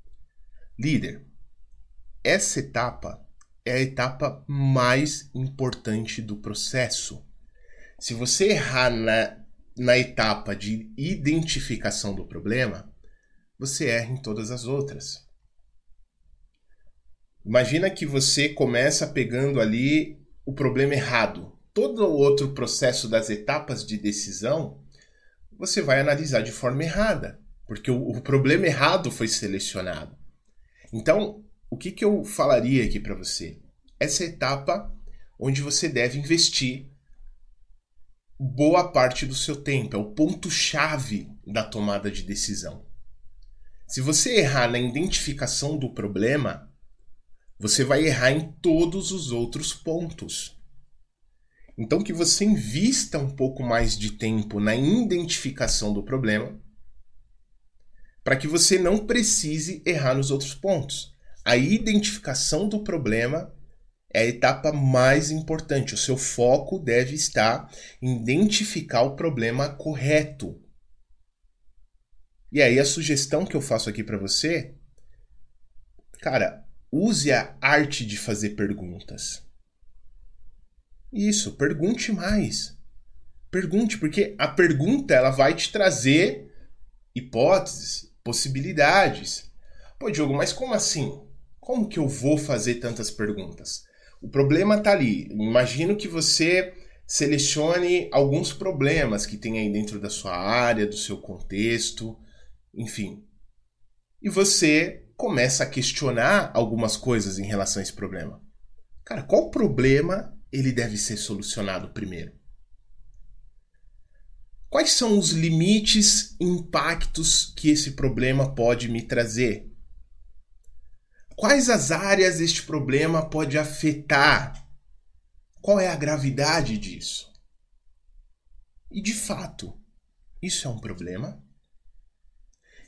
Líder, 0.78 1.24
essa 2.22 2.60
etapa 2.60 3.26
é 3.64 3.72
a 3.72 3.80
etapa 3.80 4.44
mais 4.46 5.30
importante 5.34 6.20
do 6.20 6.36
processo. 6.36 7.26
Se 7.98 8.12
você 8.12 8.50
errar 8.50 8.90
na, 8.90 9.38
na 9.78 9.96
etapa 9.96 10.54
de 10.54 10.92
identificação 10.94 12.14
do 12.14 12.26
problema, 12.26 12.94
você 13.58 13.86
erra 13.86 14.12
em 14.12 14.20
todas 14.20 14.50
as 14.50 14.66
outras. 14.66 15.25
Imagina 17.46 17.88
que 17.88 18.04
você 18.04 18.48
começa 18.48 19.06
pegando 19.06 19.60
ali 19.60 20.18
o 20.44 20.52
problema 20.52 20.94
errado. 20.94 21.56
Todo 21.72 22.04
o 22.04 22.12
outro 22.12 22.52
processo 22.52 23.08
das 23.08 23.30
etapas 23.30 23.86
de 23.86 23.96
decisão 23.96 24.80
você 25.56 25.80
vai 25.80 26.00
analisar 26.00 26.42
de 26.42 26.50
forma 26.50 26.82
errada, 26.82 27.40
porque 27.64 27.88
o, 27.88 28.08
o 28.10 28.20
problema 28.20 28.66
errado 28.66 29.12
foi 29.12 29.28
selecionado. 29.28 30.18
Então, 30.92 31.44
o 31.70 31.76
que, 31.76 31.92
que 31.92 32.04
eu 32.04 32.24
falaria 32.24 32.84
aqui 32.84 32.98
para 32.98 33.14
você? 33.14 33.60
Essa 33.98 34.24
etapa 34.24 34.92
onde 35.38 35.62
você 35.62 35.88
deve 35.88 36.18
investir 36.18 36.90
boa 38.38 38.90
parte 38.90 39.24
do 39.24 39.34
seu 39.34 39.54
tempo, 39.54 39.96
é 39.96 39.98
o 39.98 40.10
ponto-chave 40.10 41.30
da 41.46 41.62
tomada 41.62 42.10
de 42.10 42.22
decisão. 42.22 42.84
Se 43.86 44.00
você 44.00 44.36
errar 44.40 44.68
na 44.68 44.80
identificação 44.80 45.78
do 45.78 45.94
problema, 45.94 46.70
você 47.58 47.84
vai 47.84 48.04
errar 48.04 48.32
em 48.32 48.52
todos 48.60 49.12
os 49.12 49.32
outros 49.32 49.72
pontos. 49.72 50.56
Então, 51.78 52.02
que 52.02 52.12
você 52.12 52.44
invista 52.44 53.18
um 53.18 53.34
pouco 53.34 53.62
mais 53.62 53.98
de 53.98 54.12
tempo 54.12 54.60
na 54.60 54.74
identificação 54.74 55.92
do 55.92 56.02
problema, 56.02 56.58
para 58.24 58.36
que 58.36 58.48
você 58.48 58.78
não 58.78 59.06
precise 59.06 59.82
errar 59.86 60.14
nos 60.14 60.30
outros 60.30 60.54
pontos. 60.54 61.14
A 61.44 61.56
identificação 61.56 62.68
do 62.68 62.82
problema 62.82 63.54
é 64.12 64.20
a 64.20 64.26
etapa 64.26 64.72
mais 64.72 65.30
importante. 65.30 65.94
O 65.94 65.98
seu 65.98 66.16
foco 66.16 66.78
deve 66.78 67.14
estar 67.14 67.70
em 68.02 68.16
identificar 68.20 69.02
o 69.02 69.14
problema 69.14 69.68
correto. 69.68 70.60
E 72.50 72.62
aí 72.62 72.80
a 72.80 72.84
sugestão 72.84 73.44
que 73.44 73.54
eu 73.54 73.60
faço 73.60 73.90
aqui 73.90 74.02
para 74.02 74.18
você, 74.18 74.74
cara, 76.20 76.65
use 76.90 77.32
a 77.32 77.56
arte 77.60 78.04
de 78.04 78.16
fazer 78.16 78.50
perguntas. 78.50 79.42
Isso, 81.12 81.56
pergunte 81.56 82.12
mais. 82.12 82.76
Pergunte, 83.50 83.98
porque 83.98 84.34
a 84.38 84.48
pergunta 84.48 85.14
ela 85.14 85.30
vai 85.30 85.54
te 85.54 85.72
trazer 85.72 86.52
hipóteses, 87.14 88.12
possibilidades. 88.22 89.50
Pô, 89.98 90.10
Diogo, 90.10 90.34
mas 90.34 90.52
como 90.52 90.74
assim? 90.74 91.22
Como 91.60 91.88
que 91.88 91.98
eu 91.98 92.06
vou 92.06 92.36
fazer 92.36 92.76
tantas 92.76 93.10
perguntas? 93.10 93.84
O 94.20 94.28
problema 94.28 94.76
está 94.76 94.92
ali. 94.92 95.28
Imagino 95.30 95.96
que 95.96 96.08
você 96.08 96.74
selecione 97.06 98.08
alguns 98.12 98.52
problemas 98.52 99.24
que 99.24 99.36
tem 99.36 99.58
aí 99.58 99.72
dentro 99.72 100.00
da 100.00 100.10
sua 100.10 100.36
área, 100.36 100.86
do 100.86 100.96
seu 100.96 101.18
contexto 101.18 102.18
enfim. 102.76 103.24
E 104.20 104.28
você 104.28 105.05
começa 105.16 105.64
a 105.64 105.68
questionar 105.68 106.50
algumas 106.54 106.96
coisas 106.96 107.38
em 107.38 107.46
relação 107.46 107.80
a 107.80 107.82
esse 107.82 107.92
problema. 107.92 108.42
Cara, 109.04 109.22
qual 109.22 109.50
problema 109.50 110.36
ele 110.52 110.72
deve 110.72 110.96
ser 110.96 111.16
solucionado 111.16 111.90
primeiro? 111.90 112.32
Quais 114.68 114.92
são 114.92 115.18
os 115.18 115.30
limites 115.30 116.36
e 116.38 116.44
impactos 116.44 117.52
que 117.56 117.70
esse 117.70 117.92
problema 117.92 118.54
pode 118.54 118.88
me 118.88 119.00
trazer? 119.00 119.72
Quais 121.36 121.70
as 121.70 121.90
áreas 121.90 122.40
este 122.40 122.62
problema 122.62 123.28
pode 123.28 123.56
afetar? 123.56 124.66
Qual 125.62 125.78
é 125.78 125.88
a 125.88 125.96
gravidade 125.96 126.76
disso? 126.78 127.32
E 128.90 129.00
de 129.00 129.14
fato, 129.14 129.78
isso 130.42 130.66
é 130.66 130.70
um 130.70 130.78
problema? 130.78 131.45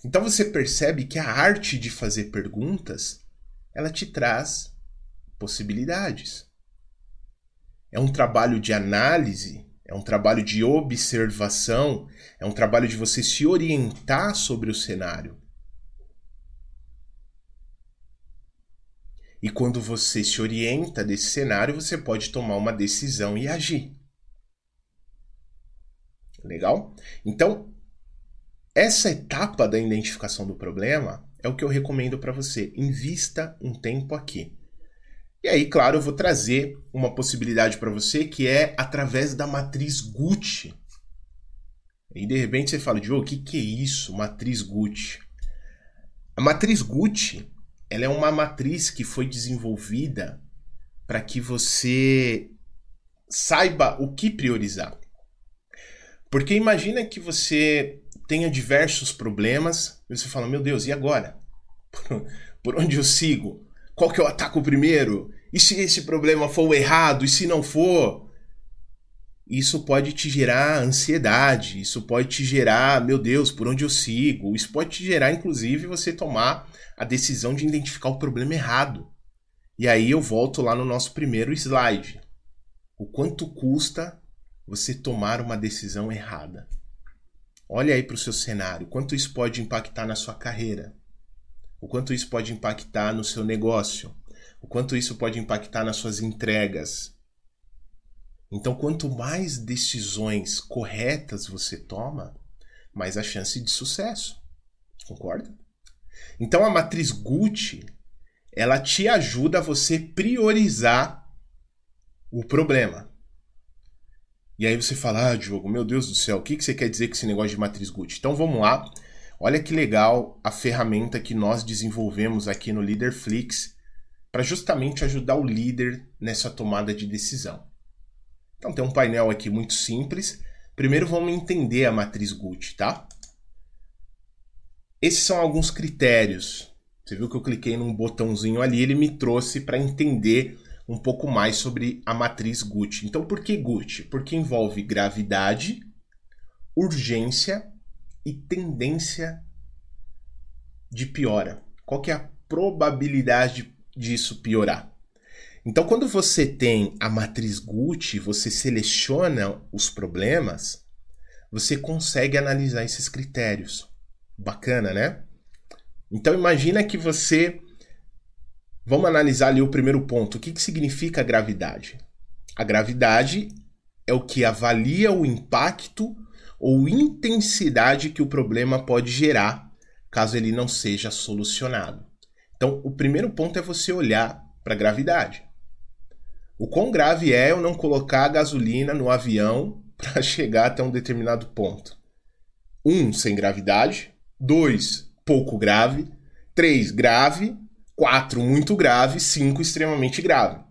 Então 0.05 0.23
você 0.23 0.45
percebe 0.45 1.05
que 1.05 1.19
a 1.19 1.29
arte 1.29 1.79
de 1.79 1.91
fazer 1.91 2.25
perguntas, 2.25 3.27
ela 3.75 3.91
te 3.91 4.07
traz 4.07 4.73
possibilidades. 5.39 6.47
É 7.91 7.99
um 7.99 8.13
trabalho 8.13 8.61
de 8.61 8.73
análise, 8.73 9.67
é 9.85 9.95
um 9.95 10.03
trabalho 10.03 10.45
de 10.45 10.63
observação, 10.63 12.09
é 12.39 12.45
um 12.45 12.53
trabalho 12.53 12.87
de 12.87 12.97
você 12.97 13.23
se 13.23 13.47
orientar 13.47 14.35
sobre 14.35 14.71
o 14.71 14.75
cenário. 14.75 15.41
E 19.41 19.49
quando 19.49 19.81
você 19.81 20.23
se 20.25 20.43
orienta 20.43 21.05
desse 21.05 21.31
cenário, 21.31 21.75
você 21.75 21.97
pode 21.97 22.31
tomar 22.31 22.57
uma 22.57 22.73
decisão 22.73 23.39
e 23.39 23.47
agir. 23.47 23.97
Legal? 26.43 26.95
Então, 27.25 27.73
essa 28.79 29.11
etapa 29.11 29.67
da 29.67 29.77
identificação 29.77 30.47
do 30.47 30.55
problema 30.55 31.29
é 31.43 31.49
o 31.49 31.57
que 31.57 31.65
eu 31.65 31.69
recomendo 31.69 32.17
para 32.17 32.31
você. 32.31 32.73
Invista 32.77 33.57
um 33.61 33.73
tempo 33.73 34.15
aqui. 34.15 34.57
E 35.43 35.49
aí, 35.49 35.67
claro, 35.67 35.97
eu 35.97 36.01
vou 36.01 36.13
trazer 36.13 36.79
uma 36.93 37.13
possibilidade 37.13 37.77
para 37.79 37.91
você 37.91 38.25
que 38.25 38.47
é 38.47 38.75
através 38.79 39.35
da 39.35 39.49
matriz 39.49 40.01
Gucci. 40.01 40.73
E 42.15 42.25
de 42.25 42.37
repente 42.37 42.71
você 42.71 42.79
fala, 42.79 43.01
Diogo, 43.01 43.23
o 43.23 43.25
que, 43.25 43.39
que 43.39 43.57
é 43.57 43.61
isso, 43.61 44.17
matriz 44.17 44.63
Gucci? 44.63 45.19
A 46.37 46.41
matriz 46.41 46.81
Gucci 46.81 47.51
ela 47.91 48.05
é 48.05 48.09
uma 48.09 48.31
matriz 48.31 48.91
que 48.91 49.03
foi 49.03 49.27
desenvolvida 49.27 50.41
para 51.05 51.21
que 51.21 51.41
você 51.41 52.49
saiba 53.29 54.01
o 54.01 54.15
que 54.15 54.31
priorizar. 54.31 54.97
Porque 56.31 56.55
imagina 56.55 57.05
que 57.05 57.19
você 57.19 58.03
tenha 58.29 58.51
diversos 58.51 59.11
problemas, 59.11 60.05
e 60.09 60.17
você 60.17 60.29
fala, 60.29 60.47
meu 60.47 60.63
Deus, 60.63 60.87
e 60.87 60.93
agora? 60.93 61.41
Por 62.63 62.79
onde 62.79 62.97
eu 62.97 63.03
sigo? 63.03 63.67
Qual 63.95 64.13
que 64.13 64.21
eu 64.21 64.27
ataco 64.27 64.63
primeiro? 64.63 65.33
E 65.51 65.59
se 65.59 65.81
esse 65.81 66.03
problema 66.03 66.49
for 66.49 66.69
o 66.69 66.75
errado? 66.75 67.25
E 67.25 67.29
se 67.29 67.47
não 67.47 67.63
for? 67.63 68.29
Isso 69.49 69.83
pode 69.87 70.13
te 70.13 70.29
gerar 70.29 70.83
ansiedade, 70.83 71.81
isso 71.81 72.03
pode 72.03 72.29
te 72.29 72.45
gerar, 72.45 73.03
meu 73.03 73.19
Deus, 73.19 73.51
por 73.51 73.67
onde 73.67 73.83
eu 73.83 73.89
sigo? 73.89 74.55
Isso 74.55 74.71
pode 74.71 74.91
te 74.91 75.07
gerar, 75.07 75.33
inclusive, 75.33 75.87
você 75.87 76.13
tomar 76.13 76.71
a 76.99 77.05
decisão 77.05 77.55
de 77.55 77.67
identificar 77.67 78.11
o 78.11 78.19
problema 78.19 78.53
errado. 78.53 79.11
E 79.79 79.89
aí 79.89 80.11
eu 80.11 80.21
volto 80.21 80.61
lá 80.61 80.75
no 80.75 80.85
nosso 80.85 81.15
primeiro 81.15 81.51
slide. 81.53 82.21
o 82.99 83.07
quanto 83.07 83.49
custa 83.55 84.21
você 84.67 84.93
tomar 84.93 85.41
uma 85.41 85.57
decisão 85.57 86.13
errada. 86.13 86.69
Olha 87.69 87.95
aí 87.95 88.03
para 88.03 88.15
o 88.15 88.19
seu 88.19 88.33
cenário, 88.33 88.87
quanto 88.87 89.15
isso 89.15 89.35
pode 89.35 89.61
impactar 89.61 90.07
na 90.07 90.15
sua 90.15 90.35
carreira, 90.35 90.97
o 91.81 91.87
quanto 91.87 92.15
isso 92.15 92.31
pode 92.31 92.53
impactar 92.53 93.13
no 93.13 93.23
seu 93.23 93.45
negócio, 93.45 94.17
o 94.61 94.67
quanto 94.67 94.97
isso 94.97 95.17
pode 95.17 95.39
impactar 95.39 95.85
nas 95.85 95.97
suas 95.97 96.21
entregas. 96.21 97.15
Então, 98.51 98.75
quanto 98.75 99.11
mais 99.11 99.59
decisões 99.59 100.59
corretas 100.61 101.47
você 101.47 101.77
toma, 101.77 102.35
mais 102.95 103.19
a 103.19 103.23
chance 103.23 103.63
de 103.63 103.71
sucesso. 103.71 104.43
Concorda? 105.07 105.55
Então, 106.41 106.65
a 106.65 106.71
matriz 106.71 107.11
Gucci, 107.11 107.85
ela 108.51 108.81
te 108.81 109.07
ajuda 109.07 109.59
a 109.59 109.63
você 109.63 109.99
priorizar 110.01 111.31
o 112.31 112.43
problema. 112.45 113.11
E 114.59 114.67
aí 114.67 114.75
você 114.75 114.97
fala, 114.97 115.31
ah, 115.31 115.37
Diogo, 115.37 115.69
meu 115.69 115.85
Deus 115.85 116.09
do 116.09 116.17
céu, 116.17 116.39
o 116.39 116.43
que, 116.43 116.57
que 116.57 116.65
você 116.65 116.75
quer 116.75 116.89
dizer 116.89 117.07
com 117.07 117.15
esse 117.15 117.27
negócio 117.27 117.51
de 117.51 117.61
matriz 117.61 117.91
Gucci? 117.91 118.19
Então 118.19 118.35
vamos 118.35 118.61
lá. 118.61 118.85
Olha 119.39 119.63
que 119.63 119.73
legal 119.73 120.41
a 120.43 120.51
ferramenta 120.51 121.21
que 121.21 121.33
nós 121.33 121.63
desenvolvemos 121.63 122.49
aqui 122.49 122.73
no 122.73 122.81
Leaderflix 122.81 123.77
para 124.33 124.43
justamente 124.43 125.05
ajudar 125.05 125.37
o 125.37 125.47
líder 125.47 126.09
nessa 126.21 126.51
tomada 126.51 126.93
de 126.93 127.07
decisão. 127.07 127.63
Então 128.57 128.73
tem 128.73 128.85
um 128.85 128.91
painel 128.91 129.31
aqui 129.31 129.49
muito 129.49 129.75
simples. 129.75 130.43
Primeiro 130.75 131.07
vamos 131.07 131.33
entender 131.33 131.85
a 131.85 131.93
matriz 131.93 132.33
Gucci, 132.33 132.75
tá? 132.75 133.07
Esses 135.01 135.23
são 135.23 135.39
alguns 135.39 135.71
critérios. 135.71 136.75
Você 137.05 137.15
viu 137.15 137.29
que 137.29 137.37
eu 137.37 137.43
cliquei 137.43 137.77
num 137.77 137.95
botãozinho 137.95 138.61
ali, 138.61 138.83
ele 138.83 138.97
me 138.97 139.17
trouxe 139.17 139.61
para 139.61 139.79
entender 139.79 140.59
um 140.89 140.97
pouco 140.97 141.29
mais 141.29 141.57
sobre 141.57 142.01
a 142.07 142.15
matriz 142.15 142.63
Gucci. 142.63 143.07
Então, 143.07 143.27
por 143.27 143.45
que 143.45 143.57
Gucci? 143.57 144.05
Porque 144.05 144.35
envolve 144.35 144.83
gravidade, 144.83 145.81
urgência 146.75 147.71
e 148.25 148.33
tendência 148.33 149.43
de 150.91 151.05
piora. 151.05 151.63
Qual 151.85 152.01
que 152.01 152.11
é 152.11 152.15
a 152.15 152.31
probabilidade 152.49 153.77
disso 153.95 154.41
piorar? 154.41 154.91
Então, 155.65 155.87
quando 155.87 156.09
você 156.09 156.47
tem 156.47 156.95
a 156.99 157.11
matriz 157.11 157.59
Gucci, 157.59 158.19
você 158.19 158.51
seleciona 158.51 159.61
os 159.71 159.91
problemas, 159.91 160.87
você 161.53 161.77
consegue 161.77 162.39
analisar 162.39 162.85
esses 162.85 163.09
critérios. 163.09 163.87
Bacana, 164.39 164.95
né? 164.95 165.25
Então, 166.11 166.33
imagina 166.33 166.83
que 166.83 166.97
você 166.97 167.61
Vamos 168.89 169.05
analisar 169.05 169.49
ali 169.49 169.61
o 169.61 169.69
primeiro 169.69 170.01
ponto. 170.07 170.37
O 170.37 170.41
que, 170.41 170.51
que 170.51 170.63
significa 170.63 171.23
gravidade? 171.23 171.99
A 172.57 172.65
gravidade 172.65 173.51
é 174.07 174.15
o 174.15 174.25
que 174.25 174.47
avalia 174.47 175.13
o 175.13 175.27
impacto 175.27 176.17
ou 176.59 176.89
intensidade 176.89 178.09
que 178.09 178.23
o 178.23 178.27
problema 178.27 178.83
pode 178.87 179.11
gerar 179.11 179.71
caso 180.11 180.39
ele 180.39 180.53
não 180.53 180.67
seja 180.67 181.11
solucionado. 181.11 182.03
Então, 182.57 182.81
o 182.83 182.91
primeiro 182.91 183.29
ponto 183.29 183.59
é 183.59 183.63
você 183.63 183.93
olhar 183.93 184.43
para 184.65 184.73
a 184.73 184.79
gravidade. 184.79 185.43
O 186.59 186.67
quão 186.67 186.91
grave 186.91 187.35
é 187.35 187.51
eu 187.51 187.61
não 187.61 187.75
colocar 187.75 188.27
gasolina 188.29 188.95
no 188.95 189.11
avião 189.11 189.83
para 189.99 190.23
chegar 190.23 190.65
até 190.65 190.83
um 190.83 190.91
determinado 190.91 191.49
ponto? 191.49 191.95
Um, 192.83 193.13
sem 193.13 193.35
gravidade. 193.35 194.15
Dois, 194.41 195.13
pouco 195.27 195.59
grave. 195.59 196.09
Três, 196.55 196.91
grave. 196.91 197.55
4 197.99 198.41
muito 198.41 198.77
grave, 198.77 199.19
5 199.19 199.61
extremamente 199.61 200.23
grave. 200.23 200.63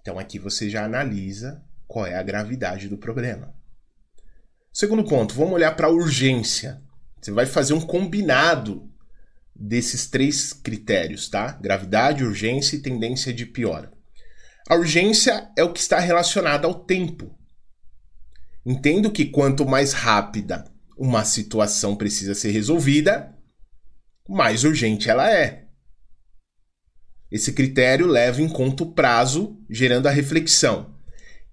Então 0.00 0.18
aqui 0.18 0.38
você 0.38 0.70
já 0.70 0.86
analisa 0.86 1.62
qual 1.86 2.06
é 2.06 2.14
a 2.14 2.22
gravidade 2.22 2.88
do 2.88 2.96
problema. 2.96 3.54
Segundo 4.72 5.04
ponto, 5.04 5.34
vamos 5.34 5.52
olhar 5.52 5.76
para 5.76 5.88
a 5.88 5.90
urgência. 5.90 6.82
Você 7.20 7.30
vai 7.30 7.44
fazer 7.44 7.74
um 7.74 7.80
combinado 7.82 8.90
desses 9.54 10.06
três 10.06 10.54
critérios, 10.54 11.28
tá? 11.28 11.52
Gravidade, 11.60 12.24
urgência 12.24 12.76
e 12.76 12.80
tendência 12.80 13.34
de 13.34 13.44
piora. 13.44 13.92
A 14.66 14.76
urgência 14.76 15.52
é 15.58 15.62
o 15.62 15.74
que 15.74 15.80
está 15.80 15.98
relacionado 15.98 16.64
ao 16.64 16.86
tempo. 16.86 17.38
Entendo 18.64 19.12
que 19.12 19.26
quanto 19.26 19.66
mais 19.66 19.92
rápida 19.92 20.64
uma 20.96 21.22
situação 21.22 21.96
precisa 21.96 22.34
ser 22.34 22.52
resolvida, 22.52 23.36
mais 24.28 24.64
urgente 24.64 25.10
ela 25.10 25.30
é. 25.30 25.66
Esse 27.30 27.52
critério 27.52 28.06
leva 28.06 28.42
em 28.42 28.48
conta 28.48 28.82
o 28.82 28.92
prazo, 28.92 29.58
gerando 29.70 30.06
a 30.06 30.10
reflexão. 30.10 30.94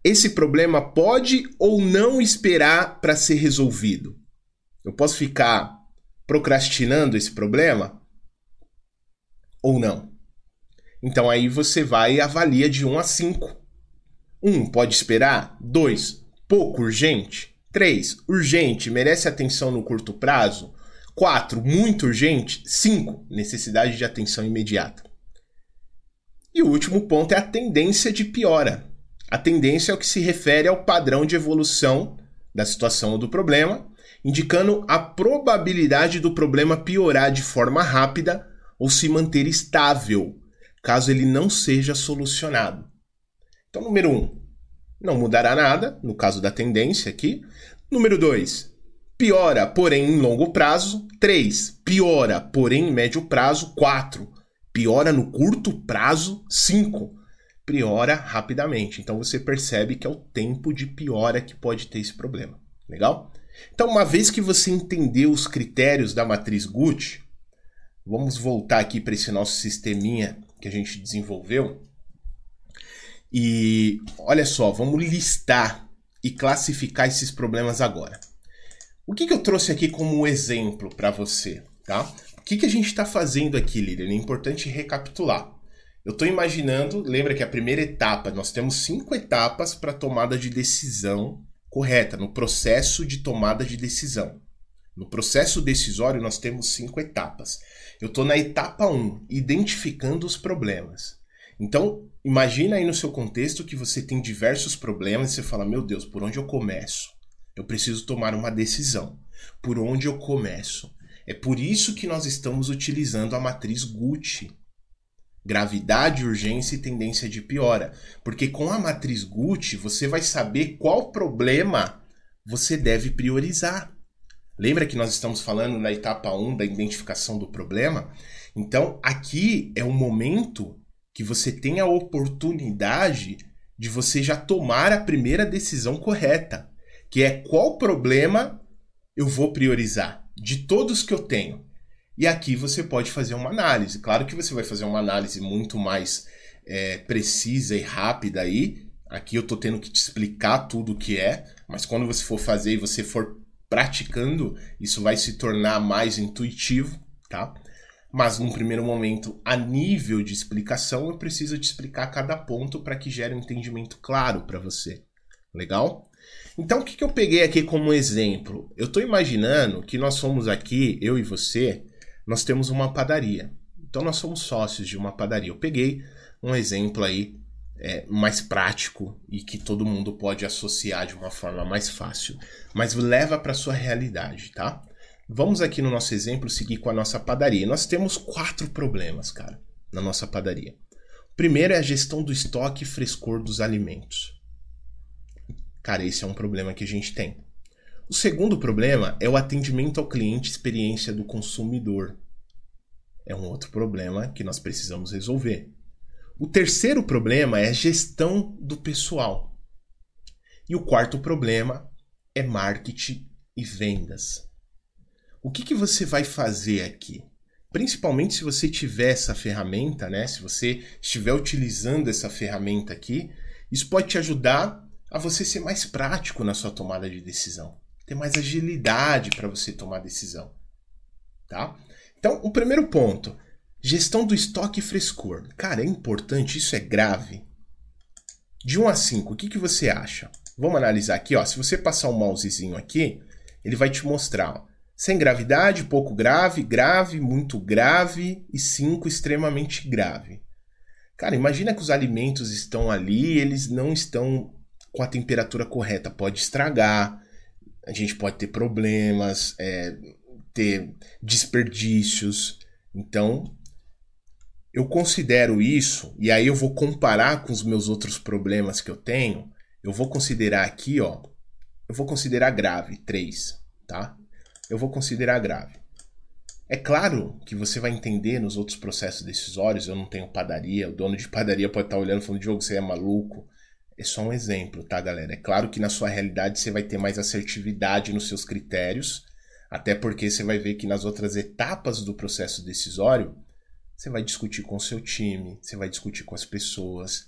Esse 0.04 0.32
problema 0.32 0.94
pode 0.94 1.44
ou 1.58 1.82
não 1.82 2.22
esperar 2.22 3.00
para 3.00 3.16
ser 3.16 3.36
resolvido? 3.36 4.18
Eu 4.84 4.94
posso 4.94 5.16
ficar 5.18 5.78
procrastinando 6.28 7.18
esse 7.18 7.32
problema? 7.32 8.02
Ou 9.62 9.80
não? 9.80 10.12
Então 11.02 11.30
aí 11.30 11.48
você 11.48 11.84
vai 11.84 12.16
e 12.16 12.22
avalia 12.22 12.70
de 12.70 12.86
1 12.86 13.00
a 13.00 13.04
5. 13.04 13.58
1 14.44 14.72
pode 14.72 14.96
esperar? 14.96 15.58
2 15.62 16.26
pouco 16.48 16.82
urgente? 16.82 17.56
3 17.72 18.18
urgente, 18.28 18.90
merece 18.90 19.28
atenção 19.28 19.72
no 19.72 19.84
curto 19.84 20.14
prazo? 20.14 20.74
4. 21.20 21.62
Muito 21.62 22.06
urgente. 22.06 22.62
5. 22.66 23.26
Necessidade 23.30 23.98
de 23.98 24.06
atenção 24.06 24.46
imediata. 24.46 25.04
E 26.56 26.64
o 26.64 26.68
último 26.68 27.10
ponto 27.10 27.34
é 27.34 27.38
a 27.38 27.42
tendência 27.42 28.10
de 28.10 28.24
piora. 28.24 28.86
A 29.30 29.38
tendência 29.38 29.92
é 29.92 29.96
o 29.96 29.98
que 29.98 30.08
se 30.08 30.22
refere 30.22 30.70
ao 30.70 30.86
padrão 30.86 31.26
de 31.26 31.36
evolução 31.36 32.16
da 32.56 32.66
situação 32.66 33.12
ou 33.12 33.18
do 33.18 33.28
problema, 33.28 33.86
indicando 34.24 34.86
a 34.88 34.98
probabilidade 34.98 36.22
do 36.22 36.34
problema 36.34 36.78
piorar 36.78 37.34
de 37.34 37.42
forma 37.42 37.84
rápida 37.84 38.48
ou 38.80 38.90
se 38.90 39.10
manter 39.10 39.46
estável, 39.46 40.40
caso 40.82 41.12
ele 41.12 41.26
não 41.26 41.50
seja 41.50 41.94
solucionado. 41.94 42.90
Então, 43.70 43.82
número 43.82 44.10
1, 44.10 44.16
um, 44.16 44.42
não 45.02 45.20
mudará 45.20 45.54
nada, 45.54 46.00
no 46.02 46.16
caso 46.16 46.42
da 46.42 46.50
tendência 46.50 47.10
aqui. 47.10 47.42
Número 47.92 48.18
2, 48.18 48.69
piora, 49.20 49.68
porém 49.68 50.14
em 50.14 50.18
longo 50.18 50.54
prazo. 50.54 51.06
3. 51.20 51.82
Piora, 51.84 52.40
porém 52.40 52.88
em 52.88 52.94
médio 52.94 53.24
prazo. 53.24 53.76
4. 53.76 54.32
Piora 54.72 55.12
no 55.12 55.30
curto 55.30 55.82
prazo. 55.82 56.46
5. 56.50 57.14
Piora 57.66 58.16
rapidamente. 58.16 59.02
Então 59.02 59.18
você 59.18 59.38
percebe 59.38 59.98
que 59.98 60.08
é 60.08 60.10
o 60.10 60.16
tempo 60.16 60.74
de 60.74 60.88
piora 60.88 61.42
que 61.42 61.54
pode 61.54 61.88
ter 61.88 62.00
esse 62.00 62.14
problema. 62.14 62.58
Legal? 62.88 63.32
Então, 63.74 63.90
uma 63.90 64.06
vez 64.06 64.32
que 64.32 64.40
você 64.40 64.72
entendeu 64.72 65.32
os 65.32 65.46
critérios 65.46 66.14
da 66.14 66.26
matriz 66.26 66.66
Gucci, 66.66 67.22
vamos 68.08 68.38
voltar 68.38 68.80
aqui 68.80 69.02
para 69.02 69.14
esse 69.14 69.34
nosso 69.34 69.58
sisteminha 69.58 70.40
que 70.62 70.68
a 70.70 70.72
gente 70.72 70.98
desenvolveu. 70.98 71.86
E 73.32 74.00
olha 74.18 74.46
só, 74.46 74.72
vamos 74.72 75.04
listar 75.04 75.90
e 76.24 76.32
classificar 76.32 77.08
esses 77.10 77.30
problemas 77.30 77.82
agora. 77.82 78.18
O 79.10 79.16
que, 79.16 79.26
que 79.26 79.34
eu 79.34 79.42
trouxe 79.42 79.72
aqui 79.72 79.90
como 79.90 80.28
exemplo 80.28 80.88
para 80.96 81.10
você, 81.10 81.64
tá? 81.84 82.04
O 82.38 82.42
que, 82.44 82.58
que 82.58 82.66
a 82.68 82.70
gente 82.70 82.86
está 82.86 83.04
fazendo 83.04 83.58
aqui, 83.58 83.82
líder? 83.82 84.08
É 84.08 84.14
importante 84.14 84.70
recapitular. 84.70 85.52
Eu 86.06 86.12
estou 86.12 86.28
imaginando, 86.28 87.02
lembra 87.02 87.34
que 87.34 87.42
a 87.42 87.48
primeira 87.48 87.82
etapa, 87.82 88.30
nós 88.30 88.52
temos 88.52 88.76
cinco 88.76 89.16
etapas 89.16 89.74
para 89.74 89.94
tomada 89.94 90.38
de 90.38 90.48
decisão 90.52 91.44
correta, 91.72 92.18
no 92.18 92.32
processo 92.32 93.04
de 93.04 93.24
tomada 93.24 93.66
de 93.66 93.76
decisão. 93.76 94.40
No 94.96 95.10
processo 95.10 95.60
decisório, 95.60 96.22
nós 96.22 96.38
temos 96.38 96.74
cinco 96.76 97.00
etapas. 97.00 97.58
Eu 98.00 98.10
estou 98.10 98.24
na 98.24 98.38
etapa 98.38 98.86
1, 98.86 98.96
um, 98.96 99.26
identificando 99.28 100.28
os 100.28 100.38
problemas. 100.38 101.18
Então, 101.60 102.08
imagina 102.24 102.76
aí 102.76 102.86
no 102.86 102.94
seu 102.94 103.12
contexto 103.12 103.66
que 103.66 103.76
você 103.76 104.04
tem 104.04 104.22
diversos 104.22 104.76
problemas 104.76 105.32
e 105.32 105.36
você 105.38 105.42
fala, 105.42 105.66
meu 105.66 105.82
Deus, 105.82 106.06
por 106.06 106.22
onde 106.22 106.38
eu 106.38 106.46
começo? 106.46 107.18
Eu 107.60 107.66
preciso 107.66 108.06
tomar 108.06 108.34
uma 108.34 108.50
decisão. 108.50 109.20
Por 109.62 109.78
onde 109.78 110.08
eu 110.08 110.18
começo? 110.18 110.96
É 111.28 111.34
por 111.34 111.60
isso 111.60 111.94
que 111.94 112.08
nós 112.08 112.26
estamos 112.26 112.70
utilizando 112.70 113.36
a 113.36 113.40
matriz 113.40 113.84
Gucci. 113.84 114.50
Gravidade, 115.46 116.26
urgência 116.26 116.76
e 116.76 116.82
tendência 116.82 117.28
de 117.28 117.42
piora. 117.42 117.92
Porque 118.24 118.48
com 118.48 118.72
a 118.72 118.80
matriz 118.80 119.26
Gucci 119.26 119.76
você 119.76 120.08
vai 120.08 120.22
saber 120.22 120.78
qual 120.78 121.12
problema 121.12 122.02
você 122.46 122.78
deve 122.78 123.12
priorizar. 123.12 123.94
Lembra 124.58 124.86
que 124.86 124.96
nós 124.96 125.10
estamos 125.10 125.42
falando 125.42 125.78
na 125.78 125.92
etapa 125.92 126.34
1 126.34 126.56
da 126.56 126.64
identificação 126.64 127.38
do 127.38 127.52
problema? 127.52 128.10
Então, 128.56 129.02
aqui 129.04 129.74
é 129.76 129.84
o 129.84 129.92
momento 129.92 130.80
que 131.14 131.26
você 131.26 131.52
tem 131.52 131.82
a 131.82 131.86
oportunidade 131.86 133.36
de 133.78 133.90
você 133.90 134.24
já 134.24 134.38
tomar 134.38 134.94
a 134.94 135.04
primeira 135.04 135.46
decisão 135.46 135.98
correta 135.98 136.69
que 137.10 137.24
é 137.24 137.42
qual 137.42 137.78
problema 137.78 138.62
eu 139.16 139.28
vou 139.28 139.52
priorizar 139.52 140.24
de 140.36 140.60
todos 140.68 141.04
que 141.04 141.14
eu 141.14 141.20
tenho. 141.20 141.66
E 142.18 142.28
aqui 142.28 142.56
você 142.56 142.84
pode 142.84 143.12
fazer 143.12 143.34
uma 143.34 143.50
análise. 143.50 144.00
Claro 144.00 144.26
que 144.26 144.36
você 144.36 144.54
vai 144.54 144.64
fazer 144.64 144.86
uma 144.86 145.00
análise 145.00 145.40
muito 145.40 145.78
mais 145.78 146.28
é, 146.66 146.98
precisa 146.98 147.76
e 147.76 147.82
rápida 147.82 148.42
aí. 148.42 148.88
Aqui 149.10 149.36
eu 149.36 149.44
tô 149.44 149.58
tendo 149.58 149.80
que 149.80 149.90
te 149.90 149.96
explicar 149.96 150.68
tudo 150.68 150.92
o 150.92 150.98
que 150.98 151.18
é, 151.18 151.46
mas 151.68 151.86
quando 151.86 152.06
você 152.06 152.24
for 152.24 152.38
fazer 152.38 152.74
e 152.74 152.78
você 152.78 153.04
for 153.04 153.40
praticando, 153.68 154.56
isso 154.80 155.02
vai 155.02 155.16
se 155.16 155.38
tornar 155.38 155.80
mais 155.80 156.18
intuitivo, 156.18 157.00
tá? 157.30 157.54
Mas 158.12 158.40
num 158.40 158.52
primeiro 158.52 158.84
momento, 158.84 159.40
a 159.46 159.56
nível 159.56 160.24
de 160.24 160.34
explicação, 160.34 161.10
eu 161.10 161.18
preciso 161.18 161.58
te 161.58 161.66
explicar 161.66 162.08
cada 162.08 162.36
ponto 162.36 162.82
para 162.82 162.96
que 162.96 163.10
gere 163.10 163.36
um 163.36 163.40
entendimento 163.40 163.98
claro 164.02 164.42
para 164.42 164.60
você. 164.60 165.04
Legal? 165.54 166.09
Então, 166.60 166.82
o 166.82 166.84
que, 166.84 166.98
que 166.98 167.04
eu 167.06 167.10
peguei 167.10 167.42
aqui 167.42 167.64
como 167.64 167.94
exemplo? 167.94 168.70
Eu 168.76 168.88
estou 168.88 169.02
imaginando 169.02 169.82
que 169.82 169.98
nós 169.98 170.16
somos 170.16 170.46
aqui, 170.46 171.00
eu 171.02 171.18
e 171.18 171.24
você, 171.24 171.84
nós 172.28 172.44
temos 172.44 172.70
uma 172.70 172.92
padaria. 172.92 173.54
Então, 173.82 174.04
nós 174.04 174.18
somos 174.18 174.42
sócios 174.42 174.86
de 174.86 174.98
uma 174.98 175.14
padaria. 175.14 175.52
Eu 175.52 175.56
peguei 175.56 176.04
um 176.44 176.54
exemplo 176.54 177.06
aí 177.06 177.40
é, 177.80 178.06
mais 178.10 178.42
prático 178.42 179.18
e 179.30 179.42
que 179.42 179.58
todo 179.58 179.86
mundo 179.86 180.12
pode 180.12 180.46
associar 180.46 181.08
de 181.08 181.16
uma 181.16 181.32
forma 181.32 181.64
mais 181.64 181.88
fácil, 181.88 182.38
mas 182.74 182.94
leva 182.94 183.40
para 183.40 183.54
sua 183.54 183.74
realidade, 183.74 184.52
tá? 184.52 184.82
Vamos 185.30 185.62
aqui 185.62 185.82
no 185.82 185.90
nosso 185.90 186.14
exemplo 186.14 186.50
seguir 186.50 186.78
com 186.78 186.90
a 186.90 186.94
nossa 186.94 187.22
padaria. 187.22 187.66
Nós 187.66 187.86
temos 187.86 188.18
quatro 188.18 188.70
problemas, 188.70 189.32
cara, 189.32 189.62
na 189.94 190.02
nossa 190.02 190.28
padaria. 190.28 190.76
O 191.32 191.36
primeiro 191.38 191.74
é 191.74 191.78
a 191.78 191.82
gestão 191.82 192.22
do 192.22 192.34
estoque 192.34 192.84
e 192.84 192.88
frescor 192.88 193.42
dos 193.42 193.62
alimentos. 193.62 194.39
Cara, 195.82 196.06
esse 196.06 196.24
é 196.24 196.28
um 196.28 196.34
problema 196.34 196.74
que 196.74 196.84
a 196.84 196.88
gente 196.88 197.14
tem. 197.14 197.38
O 198.10 198.14
segundo 198.14 198.58
problema 198.58 199.16
é 199.22 199.30
o 199.30 199.38
atendimento 199.38 200.00
ao 200.00 200.10
cliente, 200.10 200.50
experiência 200.50 201.14
do 201.14 201.24
consumidor. 201.24 202.18
É 203.26 203.36
um 203.36 203.46
outro 203.46 203.70
problema 203.70 204.30
que 204.30 204.44
nós 204.44 204.60
precisamos 204.60 205.12
resolver. 205.12 205.72
O 206.38 206.48
terceiro 206.48 207.04
problema 207.04 207.60
é 207.60 207.70
a 207.70 207.74
gestão 207.74 208.58
do 208.60 208.78
pessoal. 208.78 209.56
E 210.68 210.76
o 210.76 210.84
quarto 210.84 211.20
problema 211.20 211.88
é 212.34 212.42
marketing 212.42 213.30
e 213.56 213.64
vendas. 213.64 214.50
O 215.42 215.52
que, 215.52 215.64
que 215.64 215.76
você 215.76 216.06
vai 216.06 216.24
fazer 216.24 216.84
aqui? 216.84 217.24
Principalmente 217.72 218.34
se 218.34 218.44
você 218.44 218.68
tiver 218.68 219.12
essa 219.12 219.36
ferramenta, 219.36 220.10
né? 220.10 220.26
Se 220.26 220.42
você 220.42 220.84
estiver 221.02 221.34
utilizando 221.34 222.10
essa 222.10 222.30
ferramenta 222.30 222.92
aqui, 222.92 223.30
isso 223.72 223.88
pode 223.88 224.08
te 224.08 224.18
ajudar 224.18 224.89
a 225.10 225.18
você 225.18 225.44
ser 225.44 225.60
mais 225.60 225.86
prático 225.86 226.44
na 226.44 226.54
sua 226.54 226.72
tomada 226.72 227.10
de 227.10 227.22
decisão, 227.22 227.78
ter 228.06 228.16
mais 228.16 228.36
agilidade 228.36 229.30
para 229.32 229.48
você 229.48 229.72
tomar 229.72 230.00
decisão, 230.00 230.52
tá? 231.48 231.76
Então, 232.18 232.40
o 232.44 232.52
primeiro 232.52 232.88
ponto, 232.88 233.36
Gestão 233.82 234.26
do 234.26 234.36
estoque 234.36 234.82
e 234.82 234.84
frescor. 234.84 235.48
Cara, 235.56 235.82
é 235.82 235.86
importante, 235.86 236.58
isso 236.58 236.76
é 236.76 236.80
grave. 236.80 237.46
De 238.64 238.78
1 238.78 238.90
a 238.90 238.96
5, 238.96 239.34
o 239.34 239.36
que, 239.38 239.48
que 239.48 239.58
você 239.58 239.90
acha? 239.90 240.30
Vamos 240.58 240.76
analisar 240.76 241.16
aqui, 241.16 241.34
ó. 241.34 241.46
Se 241.46 241.56
você 241.56 241.78
passar 241.78 242.10
o 242.10 242.12
um 242.12 242.18
mousezinho 242.18 242.76
aqui, 242.76 243.22
ele 243.64 243.78
vai 243.78 243.90
te 243.90 244.06
mostrar, 244.06 244.50
ó, 244.50 244.66
sem 244.98 245.18
gravidade, 245.18 245.86
pouco 245.86 246.14
grave, 246.14 246.62
grave, 246.62 247.22
muito 247.22 247.58
grave 247.58 248.46
e 248.52 248.60
5 248.60 249.08
extremamente 249.08 249.88
grave. 249.88 250.42
Cara, 251.16 251.36
imagina 251.36 251.74
que 251.74 251.82
os 251.82 251.90
alimentos 251.90 252.52
estão 252.52 252.92
ali, 252.92 253.38
eles 253.38 253.70
não 253.70 253.94
estão 253.94 254.54
com 254.92 255.04
a 255.04 255.08
temperatura 255.08 255.66
correta, 255.66 256.10
pode 256.10 256.40
estragar, 256.40 257.22
a 257.86 257.94
gente 257.94 258.16
pode 258.16 258.38
ter 258.38 258.48
problemas, 258.48 259.56
é, 259.60 259.96
ter 260.54 260.94
desperdícios. 261.22 262.60
Então, 262.94 263.56
eu 264.74 264.88
considero 264.88 265.62
isso, 265.62 266.16
e 266.20 266.30
aí 266.32 266.48
eu 266.48 266.56
vou 266.56 266.74
comparar 266.74 267.44
com 267.44 267.52
os 267.52 267.64
meus 267.64 267.90
outros 267.90 268.18
problemas 268.18 268.82
que 268.82 268.92
eu 268.92 268.98
tenho, 268.98 269.52
eu 269.84 269.92
vou 269.92 270.10
considerar 270.10 270.66
aqui, 270.66 271.02
ó, 271.02 271.22
eu 271.88 271.96
vou 271.96 272.06
considerar 272.06 272.52
grave, 272.52 272.98
3, 272.98 273.60
tá? 273.88 274.16
Eu 274.70 274.78
vou 274.78 274.92
considerar 274.92 275.40
grave. 275.40 275.80
É 276.68 276.78
claro 276.78 277.40
que 277.48 277.56
você 277.56 277.80
vai 277.80 277.90
entender 277.90 278.40
nos 278.40 278.56
outros 278.56 278.78
processos 278.78 279.24
decisórios, 279.24 279.88
eu 279.88 279.96
não 279.96 280.06
tenho 280.06 280.28
padaria, 280.28 280.88
o 280.88 280.96
dono 280.96 281.18
de 281.18 281.28
padaria 281.28 281.68
pode 281.68 281.88
estar 281.88 281.98
olhando 281.98 282.22
e 282.22 282.26
falando, 282.26 282.42
Diogo, 282.42 282.62
você 282.62 282.78
é 282.78 282.82
maluco. 282.82 283.48
É 284.00 284.04
só 284.06 284.22
um 284.22 284.32
exemplo, 284.32 284.82
tá, 284.82 285.02
galera? 285.02 285.34
É 285.34 285.36
claro 285.36 285.70
que 285.70 285.78
na 285.78 285.90
sua 285.90 286.08
realidade 286.08 286.58
você 286.58 286.72
vai 286.72 286.84
ter 286.84 286.98
mais 286.98 287.20
assertividade 287.20 288.14
nos 288.14 288.30
seus 288.30 288.46
critérios, 288.46 289.26
até 289.70 289.94
porque 289.94 290.32
você 290.32 290.42
vai 290.42 290.58
ver 290.58 290.76
que 290.76 290.88
nas 290.88 291.04
outras 291.04 291.36
etapas 291.36 292.02
do 292.02 292.14
processo 292.14 292.64
decisório, 292.64 293.36
você 293.98 294.10
vai 294.10 294.24
discutir 294.24 294.62
com 294.62 294.78
o 294.78 294.80
seu 294.80 295.02
time, 295.02 295.60
você 295.62 295.76
vai 295.76 295.90
discutir 295.90 296.24
com 296.24 296.34
as 296.34 296.46
pessoas. 296.46 297.28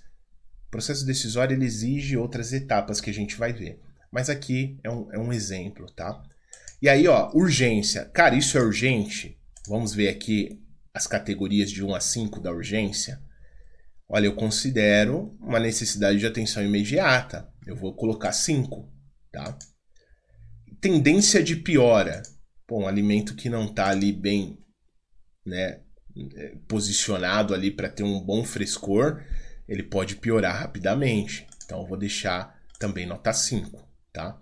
O 0.66 0.70
processo 0.70 1.04
decisório 1.04 1.54
ele 1.54 1.66
exige 1.66 2.16
outras 2.16 2.54
etapas 2.54 3.02
que 3.02 3.10
a 3.10 3.14
gente 3.14 3.36
vai 3.36 3.52
ver. 3.52 3.78
Mas 4.10 4.30
aqui 4.30 4.78
é 4.82 4.90
um, 4.90 5.12
é 5.12 5.18
um 5.18 5.30
exemplo, 5.30 5.84
tá? 5.92 6.22
E 6.80 6.88
aí, 6.88 7.06
ó, 7.06 7.30
urgência. 7.34 8.06
Cara, 8.06 8.34
isso 8.34 8.56
é 8.56 8.62
urgente? 8.62 9.38
Vamos 9.68 9.94
ver 9.94 10.08
aqui 10.08 10.58
as 10.94 11.06
categorias 11.06 11.70
de 11.70 11.84
1 11.84 11.94
a 11.94 12.00
5 12.00 12.40
da 12.40 12.50
urgência. 12.50 13.20
Olha, 14.14 14.26
eu 14.26 14.34
considero 14.34 15.34
uma 15.40 15.58
necessidade 15.58 16.18
de 16.18 16.26
atenção 16.26 16.62
imediata. 16.62 17.50
Eu 17.66 17.74
vou 17.74 17.94
colocar 17.94 18.30
5, 18.30 18.86
tá? 19.32 19.58
Tendência 20.82 21.42
de 21.42 21.56
piora. 21.56 22.20
Pô, 22.66 22.82
um 22.82 22.86
alimento 22.86 23.34
que 23.34 23.48
não 23.48 23.72
tá 23.72 23.88
ali 23.88 24.12
bem, 24.12 24.58
né, 25.46 25.80
é, 26.36 26.56
posicionado 26.68 27.54
ali 27.54 27.70
para 27.70 27.88
ter 27.88 28.02
um 28.02 28.20
bom 28.20 28.44
frescor, 28.44 29.24
ele 29.66 29.82
pode 29.82 30.16
piorar 30.16 30.60
rapidamente. 30.60 31.46
Então 31.64 31.80
eu 31.80 31.86
vou 31.86 31.96
deixar 31.96 32.54
também 32.78 33.06
nota 33.06 33.32
5, 33.32 33.82
tá? 34.12 34.38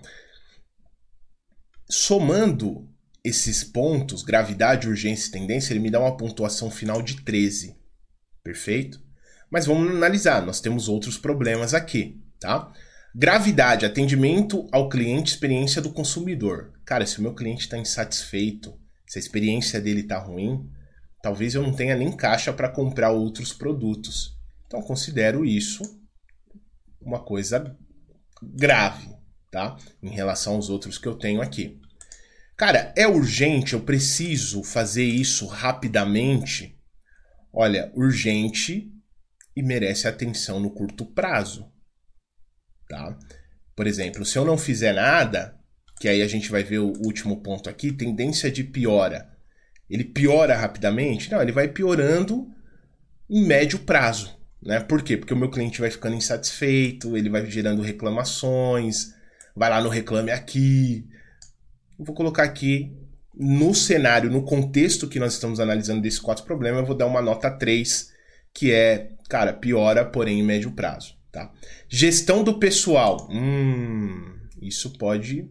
Somando 1.89 2.93
esses 3.23 3.63
pontos, 3.63 4.25
gravidade, 4.25 4.89
urgência 4.89 5.29
e 5.29 5.33
tendência, 5.33 5.73
ele 5.73 5.81
me 5.81 5.91
dá 5.91 6.01
uma 6.01 6.17
pontuação 6.17 6.73
final 6.73 7.01
de 7.01 7.23
13. 7.23 7.79
Perfeito? 8.43 9.10
Mas 9.51 9.67
vamos 9.67 9.91
analisar, 9.91 10.47
nós 10.47 10.61
temos 10.61 10.89
outros 10.89 11.19
problemas 11.19 11.75
aqui, 11.75 12.23
tá? 12.39 12.73
Gravidade, 13.13 13.85
atendimento 13.85 14.69
ao 14.71 14.89
cliente, 14.89 15.33
experiência 15.33 15.83
do 15.83 15.93
consumidor. 15.93 16.73
Cara, 16.85 17.05
se 17.05 17.19
o 17.19 17.23
meu 17.23 17.35
cliente 17.35 17.63
está 17.63 17.77
insatisfeito, 17.77 18.79
se 19.07 19.19
a 19.19 19.21
experiência 19.21 19.81
dele 19.81 20.03
está 20.03 20.19
ruim, 20.19 20.71
talvez 21.21 21.57
eu 21.57 21.63
não 21.63 21.75
tenha 21.75 21.97
nem 21.97 22.13
caixa 22.13 22.53
para 22.53 22.69
comprar 22.69 23.11
outros 23.11 23.53
produtos. 23.53 24.39
Então 24.67 24.81
considero 24.81 25.45
isso 25.45 25.83
uma 27.01 27.19
coisa 27.19 27.77
grave, 28.41 29.09
tá? 29.51 29.77
Em 30.01 30.11
relação 30.11 30.55
aos 30.55 30.71
outros 30.71 30.97
que 30.97 31.09
eu 31.09 31.17
tenho 31.17 31.43
aqui. 31.43 31.81
Cara, 32.57 32.93
é 32.97 33.09
urgente, 33.09 33.73
eu 33.73 33.81
preciso 33.81 34.63
fazer 34.63 35.05
isso 35.05 35.47
rapidamente. 35.47 36.79
Olha, 37.53 37.91
urgente 37.97 38.93
e 39.55 39.63
merece 39.63 40.07
atenção 40.07 40.61
no 40.61 40.71
curto 40.71 41.05
prazo, 41.05 41.71
tá? 42.89 43.19
Por 43.75 43.87
exemplo, 43.87 44.25
se 44.25 44.39
eu 44.39 44.45
não 44.45 44.59
fizer 44.59 44.93
nada, 44.93 45.59
que 45.99 46.09
aí 46.09 46.23
a 46.23 46.29
gente 46.29 46.51
vai 46.51 46.63
ver 46.63 46.79
o 46.79 46.93
último 47.05 47.43
ponto 47.43 47.69
aqui, 47.69 47.93
tendência 47.93 48.51
de 48.51 48.65
piora 48.65 49.31
ele 49.91 50.05
piora 50.05 50.57
rapidamente? 50.57 51.31
Não, 51.31 51.43
ele 51.43 51.51
vai 51.51 51.67
piorando 51.67 52.47
em 53.29 53.45
médio 53.45 53.81
prazo. 53.81 54.39
Né? 54.63 54.79
Por 54.79 55.03
quê? 55.03 55.17
Porque 55.17 55.35
o 55.35 55.37
meu 55.37 55.51
cliente 55.51 55.81
vai 55.81 55.91
ficando 55.91 56.15
insatisfeito, 56.15 57.17
ele 57.17 57.29
vai 57.29 57.45
gerando 57.47 57.83
reclamações, 57.83 59.13
vai 59.57 59.69
lá 59.69 59.81
no 59.83 59.89
Reclame 59.89 60.31
Aqui. 60.31 61.05
Eu 61.99 62.05
vou 62.05 62.15
colocar 62.15 62.45
aqui 62.45 62.97
no 63.35 63.75
cenário, 63.75 64.31
no 64.31 64.45
contexto 64.45 65.09
que 65.09 65.19
nós 65.19 65.33
estamos 65.33 65.59
analisando 65.59 66.01
desses 66.01 66.21
quatro 66.21 66.45
problemas, 66.45 66.81
eu 66.81 66.87
vou 66.87 66.97
dar 66.97 67.07
uma 67.07 67.23
nota 67.23 67.51
3, 67.51 68.10
que 68.55 68.73
é, 68.73 69.13
cara, 69.29 69.53
piora, 69.53 70.05
porém 70.05 70.41
em 70.41 70.43
médio 70.43 70.73
prazo. 70.73 71.15
Tá? 71.31 71.51
Gestão 71.89 72.43
do 72.43 72.59
pessoal. 72.59 73.29
Hum, 73.31 74.35
isso 74.61 74.97
pode 74.99 75.49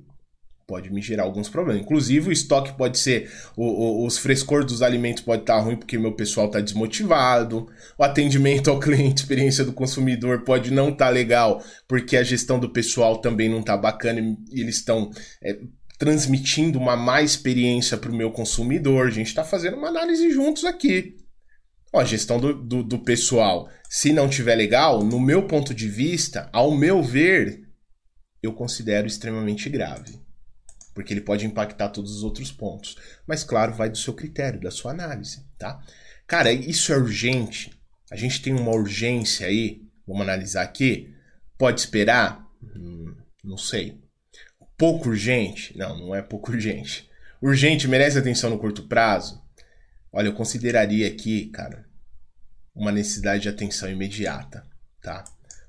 pode 0.70 0.94
me 0.94 1.02
gerar 1.02 1.24
alguns 1.24 1.50
problemas. 1.50 1.82
Inclusive, 1.82 2.30
o 2.30 2.32
estoque 2.32 2.78
pode 2.78 3.00
ser. 3.00 3.32
O, 3.58 3.66
o, 3.66 4.06
os 4.06 4.20
frescor 4.20 4.64
dos 4.64 4.84
alimentos 4.84 5.24
pode 5.24 5.42
estar 5.42 5.60
ruim 5.60 5.76
porque 5.76 5.98
meu 5.98 6.14
pessoal 6.14 6.46
está 6.46 6.60
desmotivado. 6.60 7.68
O 7.98 8.04
atendimento 8.04 8.70
ao 8.70 8.80
cliente, 8.80 9.22
experiência 9.24 9.66
do 9.66 9.74
consumidor 9.74 10.44
pode 10.44 10.72
não 10.72 10.90
estar 10.90 11.08
tá 11.08 11.12
legal 11.12 11.64
porque 11.88 12.16
a 12.16 12.22
gestão 12.22 12.60
do 12.60 12.70
pessoal 12.70 13.18
também 13.18 13.50
não 13.50 13.62
está 13.62 13.76
bacana 13.76 14.20
e 14.52 14.62
eles 14.62 14.76
estão. 14.76 15.10
É, 15.42 15.58
transmitindo 15.98 16.80
uma 16.80 16.96
má 16.96 17.22
experiência 17.22 17.98
para 17.98 18.10
o 18.10 18.16
meu 18.16 18.32
consumidor. 18.32 19.08
A 19.08 19.12
gente 19.12 19.28
está 19.28 19.44
fazendo 19.44 19.76
uma 19.76 19.90
análise 19.90 20.32
juntos 20.32 20.64
aqui. 20.64 21.18
Ó, 21.92 22.00
a 22.00 22.06
gestão 22.06 22.40
do, 22.40 22.54
do, 22.54 22.84
do 22.84 23.00
pessoal, 23.00 23.70
se 23.90 24.14
não 24.14 24.30
tiver 24.30 24.56
legal, 24.56 25.04
no 25.04 25.20
meu 25.20 25.48
ponto 25.48 25.74
de 25.74 25.88
vista, 25.88 26.50
ao 26.54 26.76
meu 26.76 27.02
ver, 27.02 27.68
eu 28.42 28.54
considero 28.54 29.08
extremamente 29.08 29.70
grave 29.70 30.20
porque 31.00 31.14
ele 31.14 31.22
pode 31.22 31.46
impactar 31.46 31.88
todos 31.88 32.14
os 32.14 32.24
outros 32.24 32.52
pontos. 32.52 32.98
Mas, 33.26 33.42
claro, 33.42 33.74
vai 33.74 33.90
do 33.90 33.98
seu 33.98 34.14
critério, 34.14 34.60
da 34.60 34.70
sua 34.70 34.92
análise, 34.92 35.46
tá? 35.58 35.82
Cara, 36.28 36.52
isso 36.52 36.92
é 36.92 36.98
urgente. 36.98 37.72
A 38.12 38.18
gente 38.18 38.42
tem 38.42 38.54
uma 38.54 38.72
urgência 38.72 39.48
aí, 39.48 39.82
vamos 40.06 40.24
analisar 40.24 40.62
aqui. 40.62 41.16
Pode 41.58 41.80
esperar? 41.80 42.46
Hum, 42.62 43.16
não 43.42 43.58
sei. 43.58 43.98
Pouco 44.78 45.08
urgente? 45.08 45.78
Não, 45.78 45.98
não 45.98 46.14
é 46.14 46.22
pouco 46.22 46.52
urgente. 46.54 47.10
Urgente 47.42 47.88
merece 47.88 48.18
atenção 48.18 48.50
no 48.50 48.60
curto 48.60 48.84
prazo? 48.84 49.42
Olha, 50.12 50.28
eu 50.28 50.34
consideraria 50.34 51.08
aqui, 51.08 51.48
cara, 51.48 51.86
uma 52.76 52.92
necessidade 52.92 53.44
de 53.44 53.50
atenção 53.50 53.90
imediata, 53.90 54.66
tá? 55.02 55.24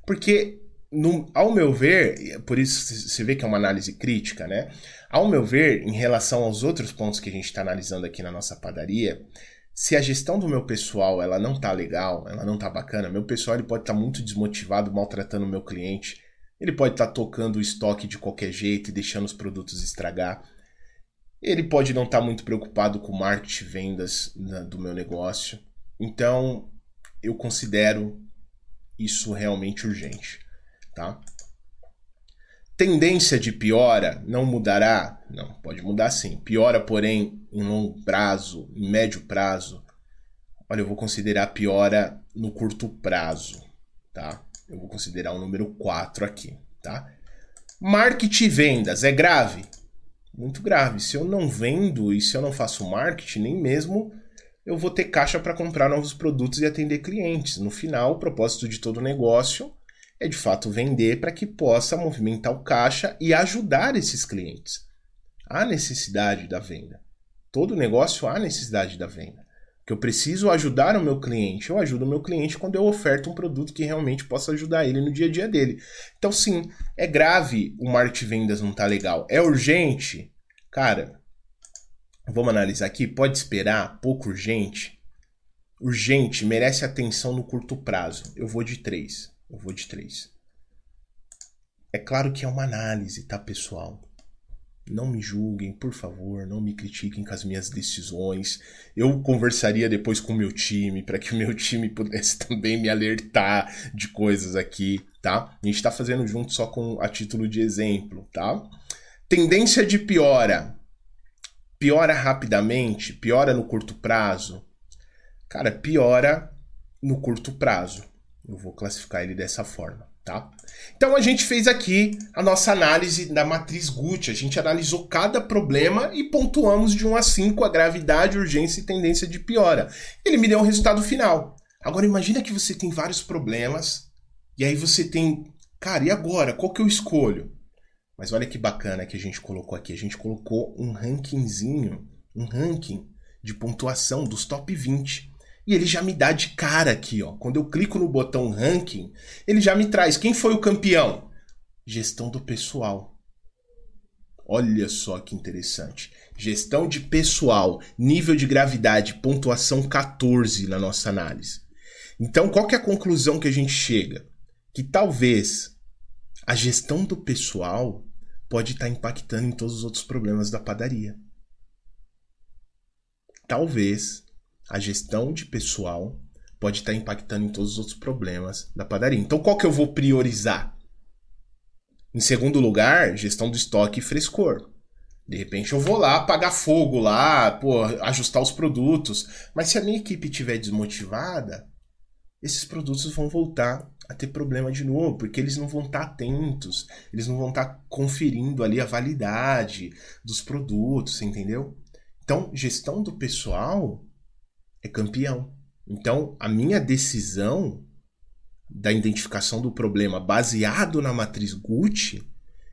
Porque, 0.06 0.60
no, 0.90 1.30
ao 1.34 1.52
meu 1.52 1.72
ver, 1.72 2.40
por 2.42 2.58
isso 2.58 2.94
você 3.08 3.22
vê 3.22 3.36
que 3.36 3.44
é 3.44 3.48
uma 3.48 3.56
análise 3.56 3.94
crítica, 3.94 4.46
né? 4.46 4.70
Ao 5.10 5.28
meu 5.28 5.44
ver, 5.44 5.82
em 5.82 5.92
relação 5.92 6.42
aos 6.44 6.62
outros 6.62 6.92
pontos 6.92 7.20
que 7.20 7.28
a 7.28 7.32
gente 7.32 7.44
está 7.44 7.60
analisando 7.60 8.06
aqui 8.06 8.22
na 8.22 8.32
nossa 8.32 8.56
padaria, 8.56 9.20
se 9.74 9.96
a 9.96 10.00
gestão 10.00 10.38
do 10.38 10.48
meu 10.48 10.64
pessoal 10.64 11.22
ela 11.22 11.38
não 11.38 11.58
tá 11.58 11.72
legal, 11.72 12.26
ela 12.28 12.44
não 12.44 12.58
tá 12.58 12.68
bacana, 12.68 13.08
meu 13.08 13.24
pessoal 13.24 13.56
ele 13.56 13.66
pode 13.66 13.82
estar 13.82 13.94
tá 13.94 13.98
muito 13.98 14.22
desmotivado, 14.22 14.92
maltratando 14.92 15.44
o 15.44 15.48
meu 15.48 15.62
cliente, 15.62 16.20
ele 16.60 16.72
pode 16.72 16.94
estar 16.94 17.06
tá 17.06 17.12
tocando 17.12 17.56
o 17.56 17.60
estoque 17.60 18.06
de 18.06 18.18
qualquer 18.18 18.52
jeito 18.52 18.90
e 18.90 18.92
deixando 18.92 19.24
os 19.24 19.32
produtos 19.32 19.82
estragar. 19.82 20.42
Ele 21.42 21.64
pode 21.64 21.94
não 21.94 22.04
estar 22.04 22.18
tá 22.18 22.24
muito 22.24 22.44
preocupado 22.44 23.00
com 23.00 23.16
marketing 23.16 23.64
vendas 23.64 24.34
do 24.68 24.78
meu 24.78 24.92
negócio. 24.92 25.58
Então, 25.98 26.70
eu 27.22 27.34
considero 27.34 28.20
isso 28.98 29.32
realmente 29.32 29.86
urgente, 29.86 30.40
tá? 30.94 31.20
Tendência 32.76 33.38
de 33.38 33.52
piora 33.52 34.22
não 34.26 34.44
mudará? 34.44 35.22
Não, 35.30 35.52
pode 35.60 35.82
mudar 35.82 36.10
sim. 36.10 36.38
Piora, 36.38 36.80
porém, 36.80 37.46
em 37.52 37.62
longo 37.62 38.02
prazo, 38.04 38.70
em 38.74 38.90
médio 38.90 39.22
prazo. 39.22 39.84
Olha, 40.68 40.80
eu 40.80 40.86
vou 40.86 40.96
considerar 40.96 41.48
piora 41.48 42.18
no 42.34 42.50
curto 42.50 42.88
prazo, 42.88 43.62
tá? 44.14 44.42
Eu 44.68 44.78
vou 44.78 44.88
considerar 44.88 45.32
o 45.32 45.38
número 45.38 45.74
4 45.74 46.24
aqui, 46.24 46.56
tá? 46.82 47.06
Marketing 47.80 48.44
e 48.44 48.48
vendas 48.48 49.04
é 49.04 49.12
grave? 49.12 49.64
Muito 50.32 50.62
grave. 50.62 51.00
Se 51.00 51.16
eu 51.16 51.24
não 51.24 51.48
vendo 51.48 52.12
e 52.12 52.20
se 52.20 52.36
eu 52.36 52.42
não 52.42 52.52
faço 52.52 52.88
marketing, 52.88 53.40
nem 53.40 53.60
mesmo 53.60 54.12
eu 54.64 54.76
vou 54.76 54.90
ter 54.90 55.04
caixa 55.04 55.40
para 55.40 55.54
comprar 55.54 55.88
novos 55.88 56.12
produtos 56.14 56.60
e 56.60 56.66
atender 56.66 56.98
clientes. 56.98 57.58
No 57.58 57.70
final, 57.70 58.12
o 58.12 58.18
propósito 58.18 58.68
de 58.68 58.78
todo 58.78 59.00
negócio 59.00 59.72
é 60.18 60.28
de 60.28 60.36
fato 60.36 60.70
vender 60.70 61.20
para 61.20 61.32
que 61.32 61.46
possa 61.46 61.96
movimentar 61.96 62.52
o 62.52 62.62
caixa 62.62 63.16
e 63.20 63.32
ajudar 63.32 63.96
esses 63.96 64.24
clientes. 64.24 64.86
Há 65.46 65.64
necessidade 65.64 66.46
da 66.46 66.60
venda. 66.60 67.00
Todo 67.50 67.74
negócio 67.74 68.28
há 68.28 68.38
necessidade 68.38 68.96
da 68.98 69.06
venda. 69.06 69.44
Que 69.90 69.94
eu 69.94 69.98
preciso 69.98 70.48
ajudar 70.52 70.96
o 70.96 71.02
meu 71.02 71.18
cliente. 71.18 71.68
Eu 71.68 71.76
ajudo 71.76 72.04
o 72.04 72.08
meu 72.08 72.22
cliente 72.22 72.56
quando 72.56 72.76
eu 72.76 72.84
oferto 72.84 73.28
um 73.28 73.34
produto 73.34 73.72
que 73.72 73.82
realmente 73.82 74.24
possa 74.24 74.52
ajudar 74.52 74.86
ele 74.86 75.00
no 75.00 75.12
dia 75.12 75.26
a 75.26 75.28
dia 75.28 75.48
dele. 75.48 75.82
Então, 76.16 76.30
sim, 76.30 76.70
é 76.96 77.08
grave 77.08 77.74
o 77.76 77.90
marketing 77.90 78.26
vendas 78.26 78.60
não 78.60 78.72
tá 78.72 78.86
legal. 78.86 79.26
É 79.28 79.42
urgente? 79.42 80.32
Cara, 80.70 81.20
vamos 82.28 82.50
analisar 82.50 82.86
aqui. 82.86 83.04
Pode 83.04 83.36
esperar? 83.36 84.00
Pouco 84.00 84.28
urgente? 84.28 84.96
Urgente 85.80 86.46
merece 86.46 86.84
atenção 86.84 87.34
no 87.34 87.42
curto 87.42 87.76
prazo. 87.76 88.32
Eu 88.36 88.46
vou 88.46 88.62
de 88.62 88.76
três. 88.76 89.32
Eu 89.50 89.58
vou 89.58 89.72
de 89.72 89.88
três. 89.88 90.30
É 91.92 91.98
claro 91.98 92.32
que 92.32 92.44
é 92.44 92.48
uma 92.48 92.62
análise, 92.62 93.26
tá, 93.26 93.40
pessoal? 93.40 94.08
Não 94.90 95.06
me 95.06 95.22
julguem, 95.22 95.72
por 95.72 95.92
favor, 95.92 96.44
não 96.46 96.60
me 96.60 96.74
critiquem 96.74 97.24
com 97.24 97.32
as 97.32 97.44
minhas 97.44 97.70
decisões. 97.70 98.60
Eu 98.96 99.20
conversaria 99.20 99.88
depois 99.88 100.18
com 100.18 100.32
o 100.32 100.36
meu 100.36 100.50
time 100.50 101.00
para 101.02 101.18
que 101.18 101.32
o 101.32 101.38
meu 101.38 101.54
time 101.54 101.88
pudesse 101.88 102.38
também 102.46 102.76
me 102.76 102.88
alertar 102.88 103.72
de 103.94 104.08
coisas 104.08 104.56
aqui, 104.56 105.00
tá? 105.22 105.56
A 105.62 105.66
gente 105.66 105.76
está 105.76 105.92
fazendo 105.92 106.26
junto 106.26 106.52
só 106.52 106.66
com 106.66 107.00
a 107.00 107.08
título 107.08 107.48
de 107.48 107.60
exemplo, 107.60 108.28
tá? 108.32 108.60
Tendência 109.28 109.86
de 109.86 109.96
piora. 109.96 110.76
Piora 111.78 112.12
rapidamente, 112.12 113.12
piora 113.12 113.54
no 113.54 113.64
curto 113.64 113.94
prazo. 113.94 114.66
Cara, 115.48 115.70
piora 115.70 116.52
no 117.00 117.20
curto 117.20 117.52
prazo. 117.52 118.04
Eu 118.46 118.56
vou 118.56 118.72
classificar 118.72 119.22
ele 119.22 119.34
dessa 119.34 119.62
forma, 119.62 120.09
tá? 120.24 120.50
Então 120.96 121.16
a 121.16 121.20
gente 121.20 121.44
fez 121.44 121.66
aqui 121.66 122.18
a 122.34 122.42
nossa 122.42 122.72
análise 122.72 123.32
da 123.32 123.44
matriz 123.44 123.88
Gucci. 123.88 124.30
A 124.30 124.34
gente 124.34 124.58
analisou 124.58 125.08
cada 125.08 125.40
problema 125.40 126.10
e 126.12 126.30
pontuamos 126.30 126.94
de 126.94 127.06
1 127.06 127.16
a 127.16 127.22
5 127.22 127.64
a 127.64 127.68
gravidade, 127.68 128.38
urgência 128.38 128.80
e 128.80 128.86
tendência 128.86 129.26
de 129.26 129.38
piora. 129.38 129.88
Ele 130.24 130.36
me 130.36 130.48
deu 130.48 130.60
o 130.60 130.64
resultado 130.64 131.02
final. 131.02 131.56
Agora 131.82 132.06
imagina 132.06 132.42
que 132.42 132.52
você 132.52 132.74
tem 132.74 132.90
vários 132.90 133.22
problemas 133.22 134.10
e 134.58 134.64
aí 134.64 134.74
você 134.74 135.04
tem, 135.04 135.44
cara, 135.78 136.04
e 136.04 136.10
agora? 136.10 136.52
Qual 136.52 136.72
que 136.72 136.82
eu 136.82 136.86
escolho? 136.86 137.50
Mas 138.18 138.32
olha 138.32 138.46
que 138.46 138.58
bacana 138.58 139.06
que 139.06 139.16
a 139.16 139.20
gente 139.20 139.40
colocou 139.40 139.76
aqui. 139.76 139.94
A 139.94 139.96
gente 139.96 140.18
colocou 140.18 140.76
um 140.78 140.92
rankingzinho, 140.92 142.06
um 142.36 142.44
ranking 142.44 143.08
de 143.42 143.54
pontuação 143.54 144.24
dos 144.24 144.44
top 144.44 144.74
20. 144.74 145.29
E 145.66 145.74
ele 145.74 145.86
já 145.86 146.02
me 146.02 146.12
dá 146.12 146.32
de 146.32 146.50
cara 146.50 146.90
aqui, 146.90 147.22
ó. 147.22 147.32
Quando 147.36 147.56
eu 147.56 147.68
clico 147.68 147.98
no 147.98 148.08
botão 148.08 148.50
ranking, 148.50 149.12
ele 149.46 149.60
já 149.60 149.74
me 149.74 149.86
traz 149.86 150.16
quem 150.16 150.34
foi 150.34 150.54
o 150.54 150.60
campeão. 150.60 151.30
Gestão 151.86 152.30
do 152.30 152.40
pessoal. 152.40 153.16
Olha 154.46 154.88
só 154.88 155.20
que 155.20 155.34
interessante. 155.34 156.12
Gestão 156.36 156.88
de 156.88 157.00
pessoal, 157.00 157.80
nível 157.96 158.34
de 158.34 158.46
gravidade, 158.46 159.14
pontuação 159.14 159.88
14 159.88 160.66
na 160.66 160.78
nossa 160.78 161.08
análise. 161.08 161.60
Então, 162.18 162.48
qual 162.48 162.66
que 162.66 162.74
é 162.74 162.78
a 162.78 162.84
conclusão 162.84 163.38
que 163.38 163.48
a 163.48 163.52
gente 163.52 163.72
chega? 163.72 164.28
Que 164.74 164.82
talvez 164.82 165.76
a 166.46 166.54
gestão 166.54 167.04
do 167.04 167.16
pessoal 167.16 168.04
pode 168.48 168.72
estar 168.72 168.88
impactando 168.88 169.46
em 169.46 169.52
todos 169.52 169.76
os 169.76 169.84
outros 169.84 170.02
problemas 170.02 170.50
da 170.50 170.58
padaria. 170.58 171.14
Talvez 173.46 174.24
a 174.70 174.78
gestão 174.78 175.32
de 175.32 175.44
pessoal 175.46 176.16
pode 176.60 176.78
estar 176.78 176.94
impactando 176.94 177.46
em 177.46 177.48
todos 177.48 177.72
os 177.72 177.78
outros 177.78 177.96
problemas 177.96 178.70
da 178.76 178.84
padaria. 178.84 179.18
Então, 179.18 179.40
qual 179.40 179.58
que 179.58 179.66
eu 179.66 179.72
vou 179.72 179.92
priorizar? 179.92 180.76
Em 182.14 182.20
segundo 182.20 182.60
lugar, 182.60 183.16
gestão 183.16 183.50
do 183.50 183.56
estoque 183.56 183.98
e 183.98 184.02
frescor. 184.02 184.70
De 185.26 185.36
repente 185.36 185.72
eu 185.72 185.80
vou 185.80 185.96
lá 185.96 186.16
apagar 186.16 186.52
fogo 186.52 186.98
lá, 186.98 187.50
pô, 187.50 187.82
ajustar 187.84 188.42
os 188.42 188.52
produtos. 188.52 189.50
Mas 189.54 189.68
se 189.68 189.78
a 189.78 189.80
minha 189.80 189.98
equipe 189.98 190.28
estiver 190.28 190.58
desmotivada, 190.58 191.68
esses 192.42 192.64
produtos 192.64 193.12
vão 193.14 193.28
voltar 193.28 193.88
a 194.08 194.14
ter 194.14 194.28
problema 194.28 194.72
de 194.72 194.82
novo, 194.82 195.16
porque 195.18 195.40
eles 195.40 195.56
não 195.56 195.68
vão 195.68 195.82
estar 195.82 196.02
atentos, 196.02 196.86
eles 197.12 197.28
não 197.28 197.38
vão 197.38 197.50
estar 197.50 197.80
conferindo 197.88 198.64
ali 198.64 198.80
a 198.80 198.86
validade 198.86 199.90
dos 200.24 200.40
produtos, 200.40 201.22
entendeu? 201.22 201.76
Então, 202.24 202.50
gestão 202.52 203.02
do 203.02 203.16
pessoal 203.16 204.04
é 204.82 204.88
campeão. 204.88 205.52
Então, 205.86 206.36
a 206.38 206.48
minha 206.48 206.78
decisão 206.80 207.84
da 208.68 208.92
identificação 208.92 209.60
do 209.60 209.72
problema 209.72 210.20
baseado 210.20 211.02
na 211.02 211.12
matriz 211.12 211.52
Gucci 211.52 212.22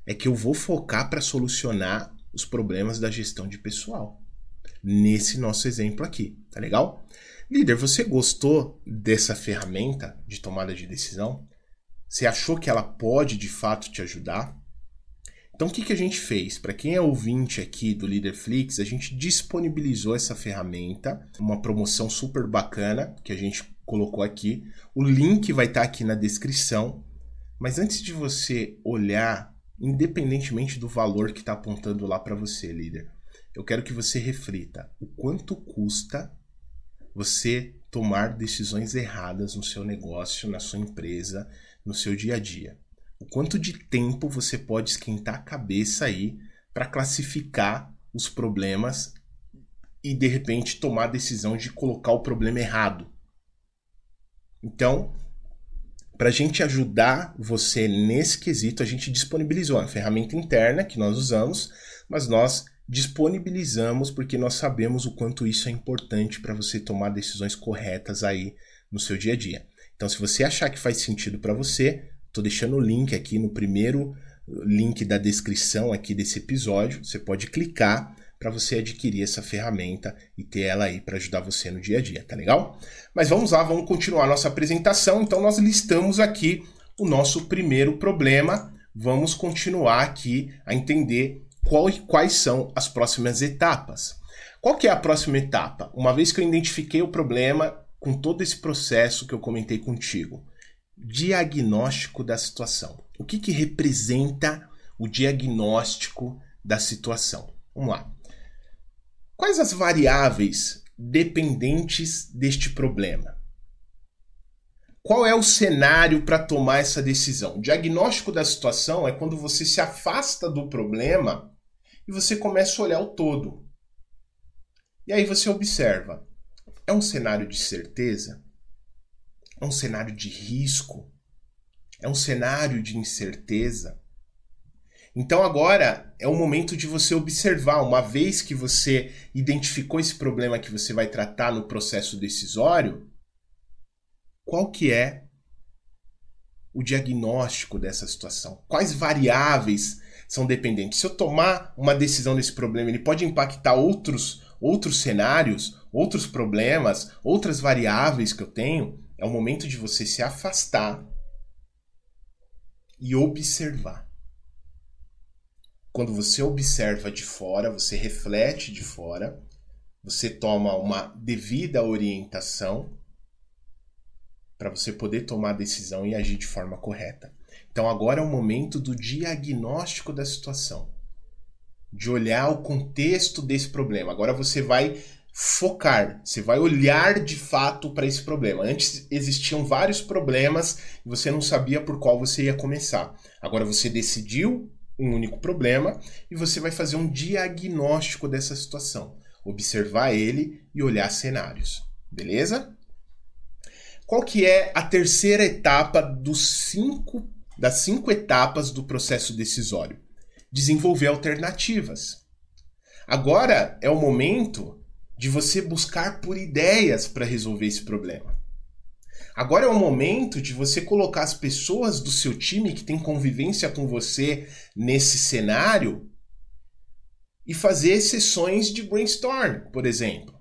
é 0.06 0.14
que 0.14 0.28
eu 0.28 0.36
vou 0.36 0.54
focar 0.54 1.10
para 1.10 1.22
solucionar 1.22 2.16
os 2.32 2.46
problemas 2.46 3.00
da 3.00 3.10
gestão 3.10 3.48
de 3.48 3.58
pessoal. 3.58 4.22
Nesse 4.84 5.40
nosso 5.40 5.68
exemplo 5.68 6.06
aqui, 6.06 6.38
tá 6.52 6.60
legal? 6.60 7.04
Líder, 7.50 7.76
você 7.76 8.04
gostou 8.04 8.82
dessa 8.86 9.36
ferramenta 9.36 10.18
de 10.28 10.40
tomada 10.40 10.74
de 10.76 10.86
decisão? 10.86 11.48
Você 12.08 12.26
achou 12.26 12.58
que 12.58 12.70
ela 12.70 12.84
pode 12.84 13.38
de 13.38 13.50
fato 13.50 13.92
te 13.92 14.02
ajudar? 14.02 14.56
Então, 15.58 15.70
o 15.70 15.72
que, 15.72 15.84
que 15.84 15.92
a 15.92 15.98
gente 15.98 16.20
fez? 16.20 16.60
Para 16.60 16.72
quem 16.72 16.94
é 16.94 17.02
ouvinte 17.02 17.60
aqui 17.60 17.96
do 17.96 18.06
Leaderflix, 18.06 18.80
a 18.80 18.84
gente 18.84 19.16
disponibilizou 19.16 20.16
essa 20.16 20.36
ferramenta, 20.36 21.28
uma 21.40 21.64
promoção 21.64 22.08
super 22.08 22.46
bacana 22.46 23.16
que 23.24 23.32
a 23.32 23.36
gente 23.36 23.64
colocou 23.84 24.22
aqui. 24.22 24.64
O 24.94 25.04
link 25.04 25.52
vai 25.52 25.66
estar 25.66 25.82
tá 25.82 25.88
aqui 25.88 26.04
na 26.04 26.14
descrição. 26.14 27.04
Mas 27.58 27.80
antes 27.80 28.04
de 28.04 28.14
você 28.14 28.78
olhar, 28.84 29.52
independentemente 29.80 30.78
do 30.78 30.88
valor 30.88 31.34
que 31.34 31.40
está 31.40 31.54
apontando 31.54 32.06
lá 32.06 32.20
para 32.20 32.36
você, 32.36 32.72
líder, 32.72 33.10
eu 33.56 33.64
quero 33.64 33.82
que 33.82 33.94
você 33.94 34.20
reflita 34.20 34.92
o 35.00 35.08
quanto 35.08 35.56
custa 35.56 36.32
você 37.16 37.76
tomar 37.90 38.38
decisões 38.38 38.94
erradas 38.94 39.56
no 39.56 39.64
seu 39.64 39.84
negócio, 39.84 40.52
na 40.52 40.60
sua 40.60 40.78
empresa, 40.78 41.50
no 41.84 41.96
seu 41.96 42.16
dia 42.16 42.36
a 42.36 42.40
dia 42.40 42.78
o 43.20 43.26
quanto 43.26 43.58
de 43.58 43.74
tempo 43.74 44.30
você 44.30 44.58
pode 44.58 44.92
esquentar 44.92 45.36
a 45.36 45.44
cabeça 45.44 46.06
aí 46.06 46.38
para 46.74 46.86
classificar 46.86 47.94
os 48.14 48.30
problemas 48.30 49.14
e 50.04 50.14
de 50.14 50.28
repente 50.28 50.80
tomar 50.80 51.06
a 51.06 51.12
decisão 51.12 51.58
de 51.58 51.72
colocar 51.72 52.12
o 52.12 52.22
problema 52.22 52.60
errado. 52.60 53.12
Então, 54.64 55.14
para 56.18 56.30
a 56.30 56.32
gente 56.32 56.64
ajudar 56.64 57.36
você 57.38 57.88
nesse 57.88 58.40
quesito, 58.40 58.82
a 58.82 58.86
gente 58.86 59.12
disponibilizou 59.12 59.78
uma 59.78 59.88
ferramenta 59.88 60.36
interna 60.36 60.84
que 60.84 60.98
nós 60.98 61.18
usamos, 61.18 61.72
mas 62.10 62.28
nós 62.28 62.66
disponibilizamos 62.88 64.10
porque 64.10 64.38
nós 64.38 64.54
sabemos 64.54 65.06
o 65.06 65.16
quanto 65.16 65.46
isso 65.46 65.68
é 65.68 65.72
importante 65.72 66.40
para 66.40 66.54
você 66.54 66.80
tomar 66.80 67.10
decisões 67.10 67.56
corretas 67.56 68.24
aí 68.24 68.56
no 68.92 69.00
seu 69.00 69.18
dia 69.18 69.34
a 69.34 69.36
dia. 69.36 69.68
Então, 69.96 70.08
se 70.08 70.18
você 70.20 70.44
achar 70.44 70.70
que 70.70 70.80
faz 70.80 70.98
sentido 70.98 71.40
para 71.40 71.54
você, 71.54 72.10
estou 72.38 72.44
deixando 72.44 72.76
o 72.76 72.80
link 72.80 73.16
aqui 73.16 73.40
no 73.40 73.50
primeiro 73.50 74.16
link 74.48 75.04
da 75.04 75.18
descrição 75.18 75.92
aqui 75.92 76.14
desse 76.14 76.40
episódio. 76.40 77.04
Você 77.04 77.20
pode 77.20 77.48
clicar 77.48 78.16
para 78.40 78.52
você 78.52 78.76
adquirir 78.76 79.24
essa 79.24 79.42
ferramenta 79.42 80.16
e 80.38 80.44
ter 80.44 80.62
ela 80.62 80.86
aí 80.86 81.02
para 81.02 81.18
ajudar 81.18 81.42
você 81.42 81.72
no 81.72 81.82
dia 81.82 81.98
a 81.98 82.02
dia, 82.02 82.24
tá 82.24 82.36
legal? 82.36 82.80
Mas 83.14 83.30
vamos 83.30 83.52
lá, 83.52 83.64
vamos 83.64 83.88
continuar 83.88 84.28
nossa 84.28 84.48
apresentação. 84.48 85.24
Então 85.24 85.42
nós 85.42 85.58
listamos 85.58 86.20
aqui 86.20 86.64
o 86.98 87.08
nosso 87.08 87.46
primeiro 87.46 87.98
problema. 87.98 88.72
Vamos 88.96 89.34
continuar 89.34 90.04
aqui 90.04 90.54
a 90.66 90.74
entender 90.74 91.44
qual, 91.66 91.92
quais 92.06 92.34
são 92.34 92.72
as 92.76 92.88
próximas 92.88 93.42
etapas. 93.42 94.16
Qual 94.62 94.78
que 94.78 94.88
é 94.88 94.92
a 94.92 94.96
próxima 94.96 95.40
etapa? 95.40 95.92
Uma 95.94 96.14
vez 96.14 96.32
que 96.32 96.40
eu 96.40 96.48
identifiquei 96.48 97.02
o 97.02 97.08
problema 97.08 97.76
com 98.00 98.14
todo 98.14 98.44
esse 98.44 98.58
processo 98.58 99.26
que 99.26 99.34
eu 99.34 99.40
comentei 99.40 99.80
contigo, 99.80 100.44
diagnóstico 100.98 102.24
da 102.24 102.38
situação. 102.38 103.06
O 103.18 103.24
que, 103.24 103.40
que 103.40 103.52
representa 103.52 104.68
o 104.98 105.08
diagnóstico 105.08 106.42
da 106.64 106.80
situação? 106.80 107.54
Vamos 107.74 107.92
lá. 107.92 108.12
Quais 109.36 109.60
as 109.60 109.72
variáveis 109.72 110.84
dependentes 110.98 112.30
deste 112.34 112.72
problema? 112.72 113.38
Qual 115.04 115.26
é 115.26 115.34
o 115.34 115.44
cenário 115.44 116.24
para 116.26 116.44
tomar 116.44 116.80
essa 116.80 117.02
decisão? 117.02 117.58
O 117.58 117.62
diagnóstico 117.62 118.32
da 118.32 118.44
situação 118.44 119.08
é 119.08 119.12
quando 119.12 119.38
você 119.38 119.64
se 119.64 119.80
afasta 119.80 120.50
do 120.50 120.68
problema 120.68 121.56
e 122.08 122.12
você 122.12 122.36
começa 122.36 122.82
a 122.82 122.86
olhar 122.86 123.00
o 123.00 123.16
todo. 123.16 123.66
E 125.06 125.14
aí 125.14 125.24
você 125.24 125.50
observa: 125.50 126.28
é 126.86 126.92
um 126.92 127.02
cenário 127.02 127.48
de 127.48 127.58
certeza? 127.58 128.44
É 129.60 129.66
um 129.66 129.72
cenário 129.72 130.16
de 130.16 130.30
risco? 130.30 131.12
É 132.02 132.08
um 132.08 132.16
cenário 132.16 132.82
de 132.82 132.98
incerteza? 132.98 134.00
Então 135.16 135.44
agora 135.44 136.14
é 136.20 136.28
o 136.28 136.36
momento 136.36 136.78
de 136.78 136.86
você 136.86 137.16
observar, 137.16 137.82
uma 137.82 138.02
vez 138.02 138.42
que 138.42 138.54
você 138.54 139.12
identificou 139.34 140.00
esse 140.00 140.14
problema 140.14 140.60
que 140.60 140.72
você 140.72 140.94
vai 140.94 141.08
tratar 141.08 141.52
no 141.52 141.68
processo 141.68 142.20
decisório, 142.20 143.10
qual 144.46 144.70
que 144.70 144.92
é 144.92 145.24
o 146.72 146.84
diagnóstico 146.84 147.80
dessa 147.80 148.06
situação? 148.06 148.64
Quais 148.68 148.94
variáveis 148.94 150.00
são 150.28 150.46
dependentes? 150.46 151.00
Se 151.00 151.08
eu 151.08 151.16
tomar 151.16 151.74
uma 151.76 151.96
decisão 151.96 152.36
nesse 152.36 152.54
problema, 152.54 152.90
ele 152.90 153.00
pode 153.00 153.26
impactar 153.26 153.74
outros 153.74 154.46
outros 154.60 155.02
cenários, 155.02 155.80
outros 155.92 156.26
problemas, 156.26 157.12
outras 157.24 157.60
variáveis 157.60 158.34
que 158.34 158.44
eu 158.44 158.48
tenho. 158.48 159.04
É 159.18 159.26
o 159.26 159.30
momento 159.30 159.68
de 159.68 159.78
você 159.78 160.06
se 160.06 160.22
afastar 160.22 161.04
e 163.00 163.16
observar. 163.16 164.08
Quando 165.92 166.14
você 166.14 166.44
observa 166.44 167.12
de 167.12 167.24
fora, 167.24 167.72
você 167.72 167.96
reflete 167.96 168.72
de 168.72 168.84
fora, 168.84 169.44
você 170.04 170.30
toma 170.30 170.76
uma 170.78 171.08
devida 171.16 171.84
orientação 171.84 172.96
para 174.58 174.70
você 174.70 174.92
poder 174.92 175.22
tomar 175.22 175.52
a 175.52 175.58
decisão 175.58 176.06
e 176.06 176.16
agir 176.16 176.38
de 176.38 176.46
forma 176.46 176.78
correta. 176.78 177.34
Então 177.72 177.90
agora 177.90 178.22
é 178.22 178.24
o 178.24 178.30
momento 178.30 178.80
do 178.80 178.96
diagnóstico 178.96 180.14
da 180.14 180.26
situação, 180.26 180.90
de 181.92 182.10
olhar 182.10 182.50
o 182.50 182.62
contexto 182.62 183.42
desse 183.42 183.70
problema. 183.70 184.12
Agora 184.12 184.34
você 184.34 184.62
vai 184.62 185.04
focar, 185.40 186.20
você 186.26 186.42
vai 186.42 186.58
olhar 186.58 187.24
de 187.24 187.36
fato 187.36 187.94
para 187.94 188.08
esse 188.08 188.24
problema. 188.24 188.64
Antes 188.64 189.06
existiam 189.12 189.64
vários 189.64 190.02
problemas 190.02 190.80
e 191.06 191.10
você 191.10 191.30
não 191.30 191.42
sabia 191.42 191.80
por 191.80 192.00
qual 192.00 192.18
você 192.18 192.46
ia 192.46 192.56
começar. 192.56 193.16
Agora 193.40 193.64
você 193.64 193.88
decidiu 193.88 194.74
um 194.98 195.14
único 195.14 195.40
problema 195.40 196.02
e 196.32 196.36
você 196.36 196.60
vai 196.60 196.72
fazer 196.72 196.96
um 196.96 197.08
diagnóstico 197.08 198.28
dessa 198.28 198.56
situação, 198.56 199.16
observar 199.46 200.12
ele 200.12 200.64
e 200.74 200.82
olhar 200.82 201.08
cenários. 201.12 201.84
Beleza? 202.12 202.76
Qual 204.08 204.24
que 204.24 204.44
é 204.44 204.72
a 204.74 204.82
terceira 204.82 205.46
etapa 205.46 206.02
dos 206.02 206.66
cinco, 206.66 207.30
das 207.56 207.76
cinco 207.82 208.10
etapas 208.10 208.72
do 208.72 208.86
processo 208.86 209.38
decisório? 209.38 210.00
Desenvolver 210.52 211.08
alternativas. 211.08 212.26
Agora 213.08 213.78
é 213.84 213.90
o 213.90 214.02
momento 214.02 214.77
de 215.18 215.30
você 215.30 215.62
buscar 215.62 216.22
por 216.22 216.38
ideias 216.38 217.08
para 217.08 217.26
resolver 217.26 217.66
esse 217.66 217.84
problema. 217.84 218.38
Agora 219.36 219.66
é 219.66 219.70
o 219.70 219.78
momento 219.78 220.42
de 220.42 220.54
você 220.54 220.82
colocar 220.82 221.24
as 221.24 221.34
pessoas 221.34 222.00
do 222.00 222.12
seu 222.12 222.38
time 222.38 222.74
que 222.74 222.84
tem 222.84 222.98
convivência 222.98 223.70
com 223.70 223.88
você 223.88 224.48
nesse 224.76 225.18
cenário 225.18 226.10
e 227.46 227.54
fazer 227.54 228.02
sessões 228.02 228.74
de 228.74 228.84
brainstorm, 228.84 229.72
por 229.72 229.86
exemplo. 229.86 230.36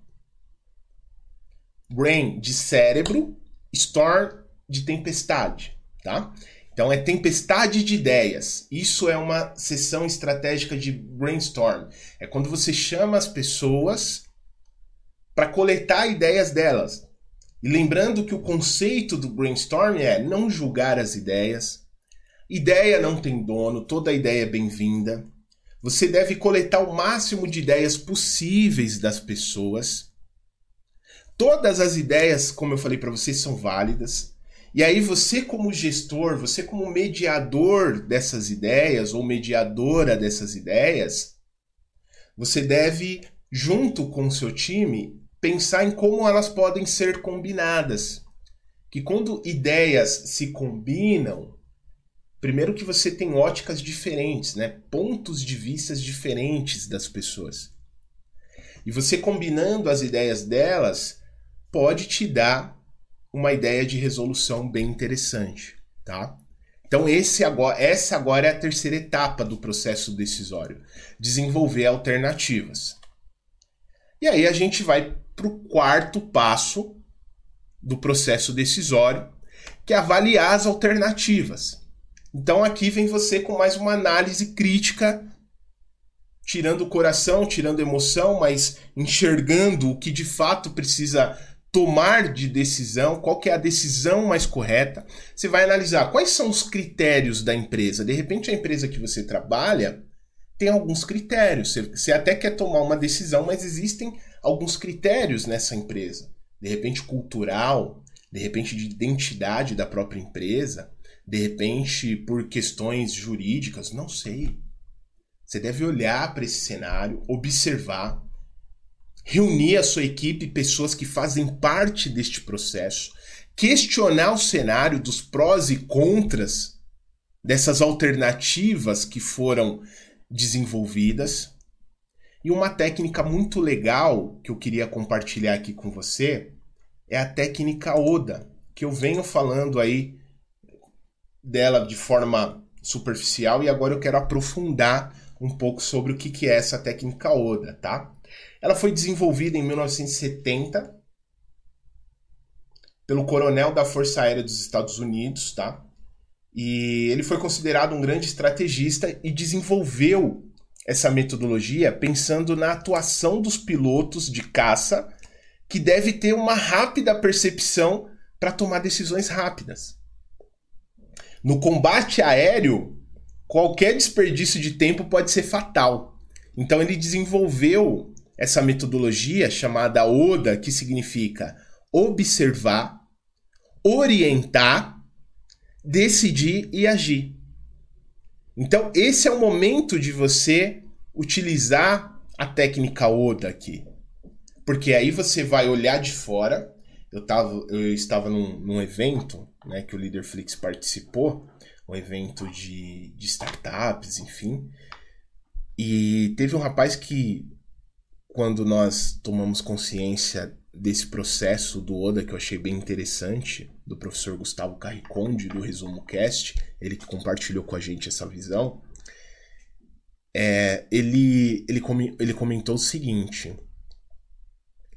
Brain 1.90 2.40
de 2.40 2.52
cérebro, 2.52 3.36
storm 3.72 4.30
de 4.68 4.84
tempestade, 4.84 5.78
tá? 6.02 6.34
Então 6.72 6.92
é 6.92 6.96
tempestade 6.96 7.84
de 7.84 7.94
ideias. 7.94 8.66
Isso 8.70 9.08
é 9.08 9.16
uma 9.16 9.54
sessão 9.56 10.04
estratégica 10.04 10.76
de 10.76 10.92
brainstorm. 10.92 11.88
É 12.18 12.26
quando 12.26 12.50
você 12.50 12.72
chama 12.72 13.16
as 13.16 13.28
pessoas 13.28 14.25
para 15.36 15.48
coletar 15.48 16.06
ideias 16.06 16.50
delas. 16.50 17.06
E 17.62 17.68
lembrando 17.68 18.24
que 18.24 18.34
o 18.34 18.40
conceito 18.40 19.18
do 19.18 19.28
brainstorming 19.28 20.00
é 20.00 20.18
não 20.18 20.48
julgar 20.48 20.98
as 20.98 21.14
ideias. 21.14 21.86
Ideia 22.48 23.02
não 23.02 23.20
tem 23.20 23.44
dono, 23.44 23.84
toda 23.84 24.14
ideia 24.14 24.44
é 24.44 24.46
bem-vinda. 24.46 25.26
Você 25.82 26.08
deve 26.08 26.36
coletar 26.36 26.80
o 26.80 26.94
máximo 26.94 27.46
de 27.46 27.60
ideias 27.60 27.98
possíveis 27.98 28.98
das 28.98 29.20
pessoas. 29.20 30.10
Todas 31.36 31.80
as 31.80 31.98
ideias, 31.98 32.50
como 32.50 32.72
eu 32.72 32.78
falei 32.78 32.96
para 32.96 33.10
vocês, 33.10 33.38
são 33.38 33.56
válidas. 33.56 34.34
E 34.74 34.82
aí 34.82 35.02
você 35.02 35.42
como 35.42 35.70
gestor, 35.70 36.38
você 36.38 36.62
como 36.62 36.90
mediador 36.90 38.00
dessas 38.00 38.50
ideias 38.50 39.12
ou 39.12 39.22
mediadora 39.22 40.16
dessas 40.16 40.56
ideias, 40.56 41.36
você 42.34 42.62
deve 42.62 43.20
junto 43.52 44.08
com 44.08 44.26
o 44.26 44.32
seu 44.32 44.50
time 44.50 45.25
pensar 45.46 45.84
em 45.84 45.92
como 45.92 46.28
elas 46.28 46.48
podem 46.48 46.84
ser 46.84 47.22
combinadas. 47.22 48.24
Que 48.90 49.00
quando 49.00 49.40
ideias 49.44 50.10
se 50.26 50.50
combinam, 50.50 51.56
primeiro 52.40 52.74
que 52.74 52.82
você 52.82 53.12
tem 53.12 53.32
óticas 53.32 53.80
diferentes, 53.80 54.56
né? 54.56 54.80
pontos 54.90 55.40
de 55.44 55.54
vistas 55.54 56.02
diferentes 56.02 56.88
das 56.88 57.06
pessoas. 57.06 57.70
E 58.84 58.90
você 58.90 59.18
combinando 59.18 59.88
as 59.88 60.02
ideias 60.02 60.44
delas 60.44 61.20
pode 61.70 62.08
te 62.08 62.26
dar 62.26 62.76
uma 63.32 63.52
ideia 63.52 63.86
de 63.86 63.98
resolução 63.98 64.68
bem 64.68 64.86
interessante, 64.86 65.76
tá? 66.04 66.36
Então 66.84 67.08
esse 67.08 67.44
agora, 67.44 67.80
essa 67.80 68.16
agora 68.16 68.48
é 68.48 68.50
a 68.50 68.58
terceira 68.58 68.96
etapa 68.96 69.44
do 69.44 69.58
processo 69.58 70.16
decisório, 70.16 70.82
desenvolver 71.20 71.86
alternativas. 71.86 72.96
E 74.20 74.26
aí 74.26 74.46
a 74.46 74.52
gente 74.52 74.82
vai 74.82 75.14
para 75.36 75.46
o 75.46 75.58
quarto 75.60 76.20
passo 76.20 76.96
do 77.80 77.98
processo 77.98 78.52
decisório, 78.52 79.28
que 79.84 79.92
é 79.92 79.98
avaliar 79.98 80.54
as 80.54 80.66
alternativas. 80.66 81.82
Então 82.34 82.64
aqui 82.64 82.90
vem 82.90 83.06
você 83.06 83.40
com 83.40 83.56
mais 83.56 83.76
uma 83.76 83.92
análise 83.92 84.54
crítica, 84.54 85.24
tirando 86.44 86.82
o 86.82 86.88
coração, 86.88 87.46
tirando 87.46 87.80
emoção, 87.80 88.40
mas 88.40 88.78
enxergando 88.96 89.90
o 89.90 89.98
que 89.98 90.10
de 90.10 90.24
fato 90.24 90.70
precisa 90.70 91.38
tomar 91.70 92.32
de 92.32 92.48
decisão, 92.48 93.20
qual 93.20 93.38
que 93.38 93.50
é 93.50 93.52
a 93.52 93.58
decisão 93.58 94.24
mais 94.24 94.46
correta. 94.46 95.04
Você 95.34 95.46
vai 95.46 95.64
analisar 95.64 96.10
quais 96.10 96.30
são 96.30 96.48
os 96.48 96.62
critérios 96.62 97.42
da 97.42 97.54
empresa. 97.54 98.04
De 98.04 98.12
repente 98.12 98.50
a 98.50 98.54
empresa 98.54 98.88
que 98.88 98.98
você 98.98 99.22
trabalha 99.22 100.02
tem 100.58 100.68
alguns 100.68 101.04
critérios. 101.04 101.74
Você 101.74 102.12
até 102.12 102.34
quer 102.34 102.52
tomar 102.52 102.80
uma 102.80 102.96
decisão, 102.96 103.44
mas 103.44 103.62
existem 103.62 104.18
alguns 104.46 104.76
critérios 104.76 105.44
nessa 105.44 105.74
empresa, 105.74 106.30
de 106.60 106.68
repente 106.68 107.02
cultural, 107.02 108.04
de 108.30 108.38
repente 108.38 108.76
de 108.76 108.84
identidade 108.84 109.74
da 109.74 109.84
própria 109.84 110.20
empresa, 110.20 110.88
de 111.26 111.38
repente 111.38 112.14
por 112.14 112.48
questões 112.48 113.12
jurídicas, 113.12 113.92
não 113.92 114.08
sei. 114.08 114.56
Você 115.44 115.58
deve 115.58 115.84
olhar 115.84 116.32
para 116.32 116.44
esse 116.44 116.60
cenário, 116.60 117.22
observar, 117.26 118.22
reunir 119.24 119.78
a 119.78 119.82
sua 119.82 120.04
equipe, 120.04 120.46
pessoas 120.46 120.94
que 120.94 121.04
fazem 121.04 121.48
parte 121.56 122.08
deste 122.08 122.40
processo, 122.40 123.12
questionar 123.56 124.32
o 124.32 124.38
cenário 124.38 125.00
dos 125.00 125.20
prós 125.20 125.70
e 125.70 125.78
contras 125.78 126.78
dessas 127.44 127.82
alternativas 127.82 129.04
que 129.04 129.18
foram 129.18 129.82
desenvolvidas 130.30 131.55
e 132.46 132.50
uma 132.52 132.70
técnica 132.70 133.24
muito 133.24 133.58
legal 133.58 134.38
que 134.40 134.52
eu 134.52 134.56
queria 134.56 134.86
compartilhar 134.86 135.54
aqui 135.54 135.72
com 135.72 135.90
você 135.90 136.52
é 137.08 137.18
a 137.18 137.28
técnica 137.28 137.98
Oda, 137.98 138.48
que 138.72 138.84
eu 138.84 138.92
venho 138.92 139.24
falando 139.24 139.80
aí 139.80 140.16
dela 141.42 141.84
de 141.84 141.96
forma 141.96 142.64
superficial 142.80 143.64
e 143.64 143.68
agora 143.68 143.94
eu 143.94 143.98
quero 143.98 144.16
aprofundar 144.16 145.12
um 145.40 145.58
pouco 145.58 145.82
sobre 145.82 146.12
o 146.12 146.16
que 146.16 146.48
é 146.48 146.54
essa 146.54 146.78
técnica 146.78 147.32
Oda, 147.32 147.74
tá? 147.74 148.14
Ela 148.62 148.76
foi 148.76 148.92
desenvolvida 148.92 149.58
em 149.58 149.64
1970 149.64 150.94
pelo 153.08 153.26
coronel 153.26 153.74
da 153.74 153.84
Força 153.84 154.22
Aérea 154.22 154.44
dos 154.44 154.60
Estados 154.60 155.00
Unidos, 155.00 155.52
tá? 155.52 155.84
E 156.54 157.08
ele 157.10 157.24
foi 157.24 157.40
considerado 157.40 157.92
um 157.92 158.00
grande 158.00 158.26
estrategista 158.26 159.18
e 159.24 159.32
desenvolveu 159.32 160.46
essa 160.86 161.10
metodologia 161.10 161.90
pensando 161.90 162.54
na 162.54 162.72
atuação 162.72 163.40
dos 163.42 163.58
pilotos 163.58 164.30
de 164.30 164.42
caça, 164.42 165.08
que 165.68 165.80
deve 165.80 166.12
ter 166.12 166.32
uma 166.32 166.54
rápida 166.54 167.14
percepção 167.14 168.08
para 168.38 168.52
tomar 168.52 168.78
decisões 168.78 169.28
rápidas. 169.28 169.98
No 171.42 171.58
combate 171.58 172.22
aéreo, 172.22 172.96
qualquer 173.48 173.96
desperdício 173.96 174.60
de 174.60 174.72
tempo 174.72 175.04
pode 175.04 175.30
ser 175.30 175.42
fatal. 175.42 176.18
Então 176.56 176.80
ele 176.80 176.96
desenvolveu 176.96 178.14
essa 178.38 178.62
metodologia 178.62 179.50
chamada 179.50 180.04
ODA, 180.04 180.56
que 180.56 180.70
significa 180.70 181.56
observar, 181.92 183.00
orientar, 183.82 185.00
decidir 185.84 186.68
e 186.72 186.86
agir. 186.86 187.35
Então, 188.56 188.90
esse 188.94 189.28
é 189.28 189.30
o 189.30 189.38
momento 189.38 189.98
de 189.98 190.12
você 190.12 190.82
utilizar 191.14 192.20
a 192.38 192.46
técnica 192.46 193.08
ODA 193.08 193.48
aqui. 193.48 193.84
Porque 194.64 194.94
aí 194.94 195.10
você 195.10 195.44
vai 195.44 195.68
olhar 195.68 195.98
de 195.98 196.12
fora. 196.12 196.74
Eu, 197.12 197.24
tava, 197.24 197.52
eu 197.68 197.92
estava 197.92 198.30
num, 198.30 198.58
num 198.58 198.80
evento 198.80 199.46
né, 199.64 199.82
que 199.82 199.94
o 199.94 199.98
Leaderflix 199.98 200.54
participou, 200.54 201.46
um 201.88 201.94
evento 201.94 202.48
de, 202.48 203.14
de 203.16 203.26
startups, 203.26 204.18
enfim. 204.18 204.68
E 205.78 206.34
teve 206.36 206.56
um 206.56 206.60
rapaz 206.60 206.96
que, 206.96 207.46
quando 208.28 208.64
nós 208.64 209.20
tomamos 209.22 209.60
consciência 209.60 210.56
desse 210.80 211.06
processo 211.06 211.80
do 211.80 211.96
Oda, 211.96 212.24
que 212.24 212.32
eu 212.32 212.36
achei 212.36 212.58
bem 212.58 212.74
interessante, 212.74 213.70
do 213.86 213.96
professor 213.96 214.36
Gustavo 214.36 214.76
Carriconde, 214.76 215.48
do 215.48 215.60
Resumo 215.60 216.04
Cast, 216.04 216.54
ele 216.80 216.96
que 216.96 217.06
compartilhou 217.06 217.64
com 217.64 217.76
a 217.76 217.80
gente 217.80 218.08
essa 218.08 218.26
visão, 218.26 218.82
é, 220.34 220.86
ele, 220.90 221.64
ele, 221.68 221.82
ele 222.20 222.34
comentou 222.34 222.74
o 222.74 222.78
seguinte: 222.78 223.58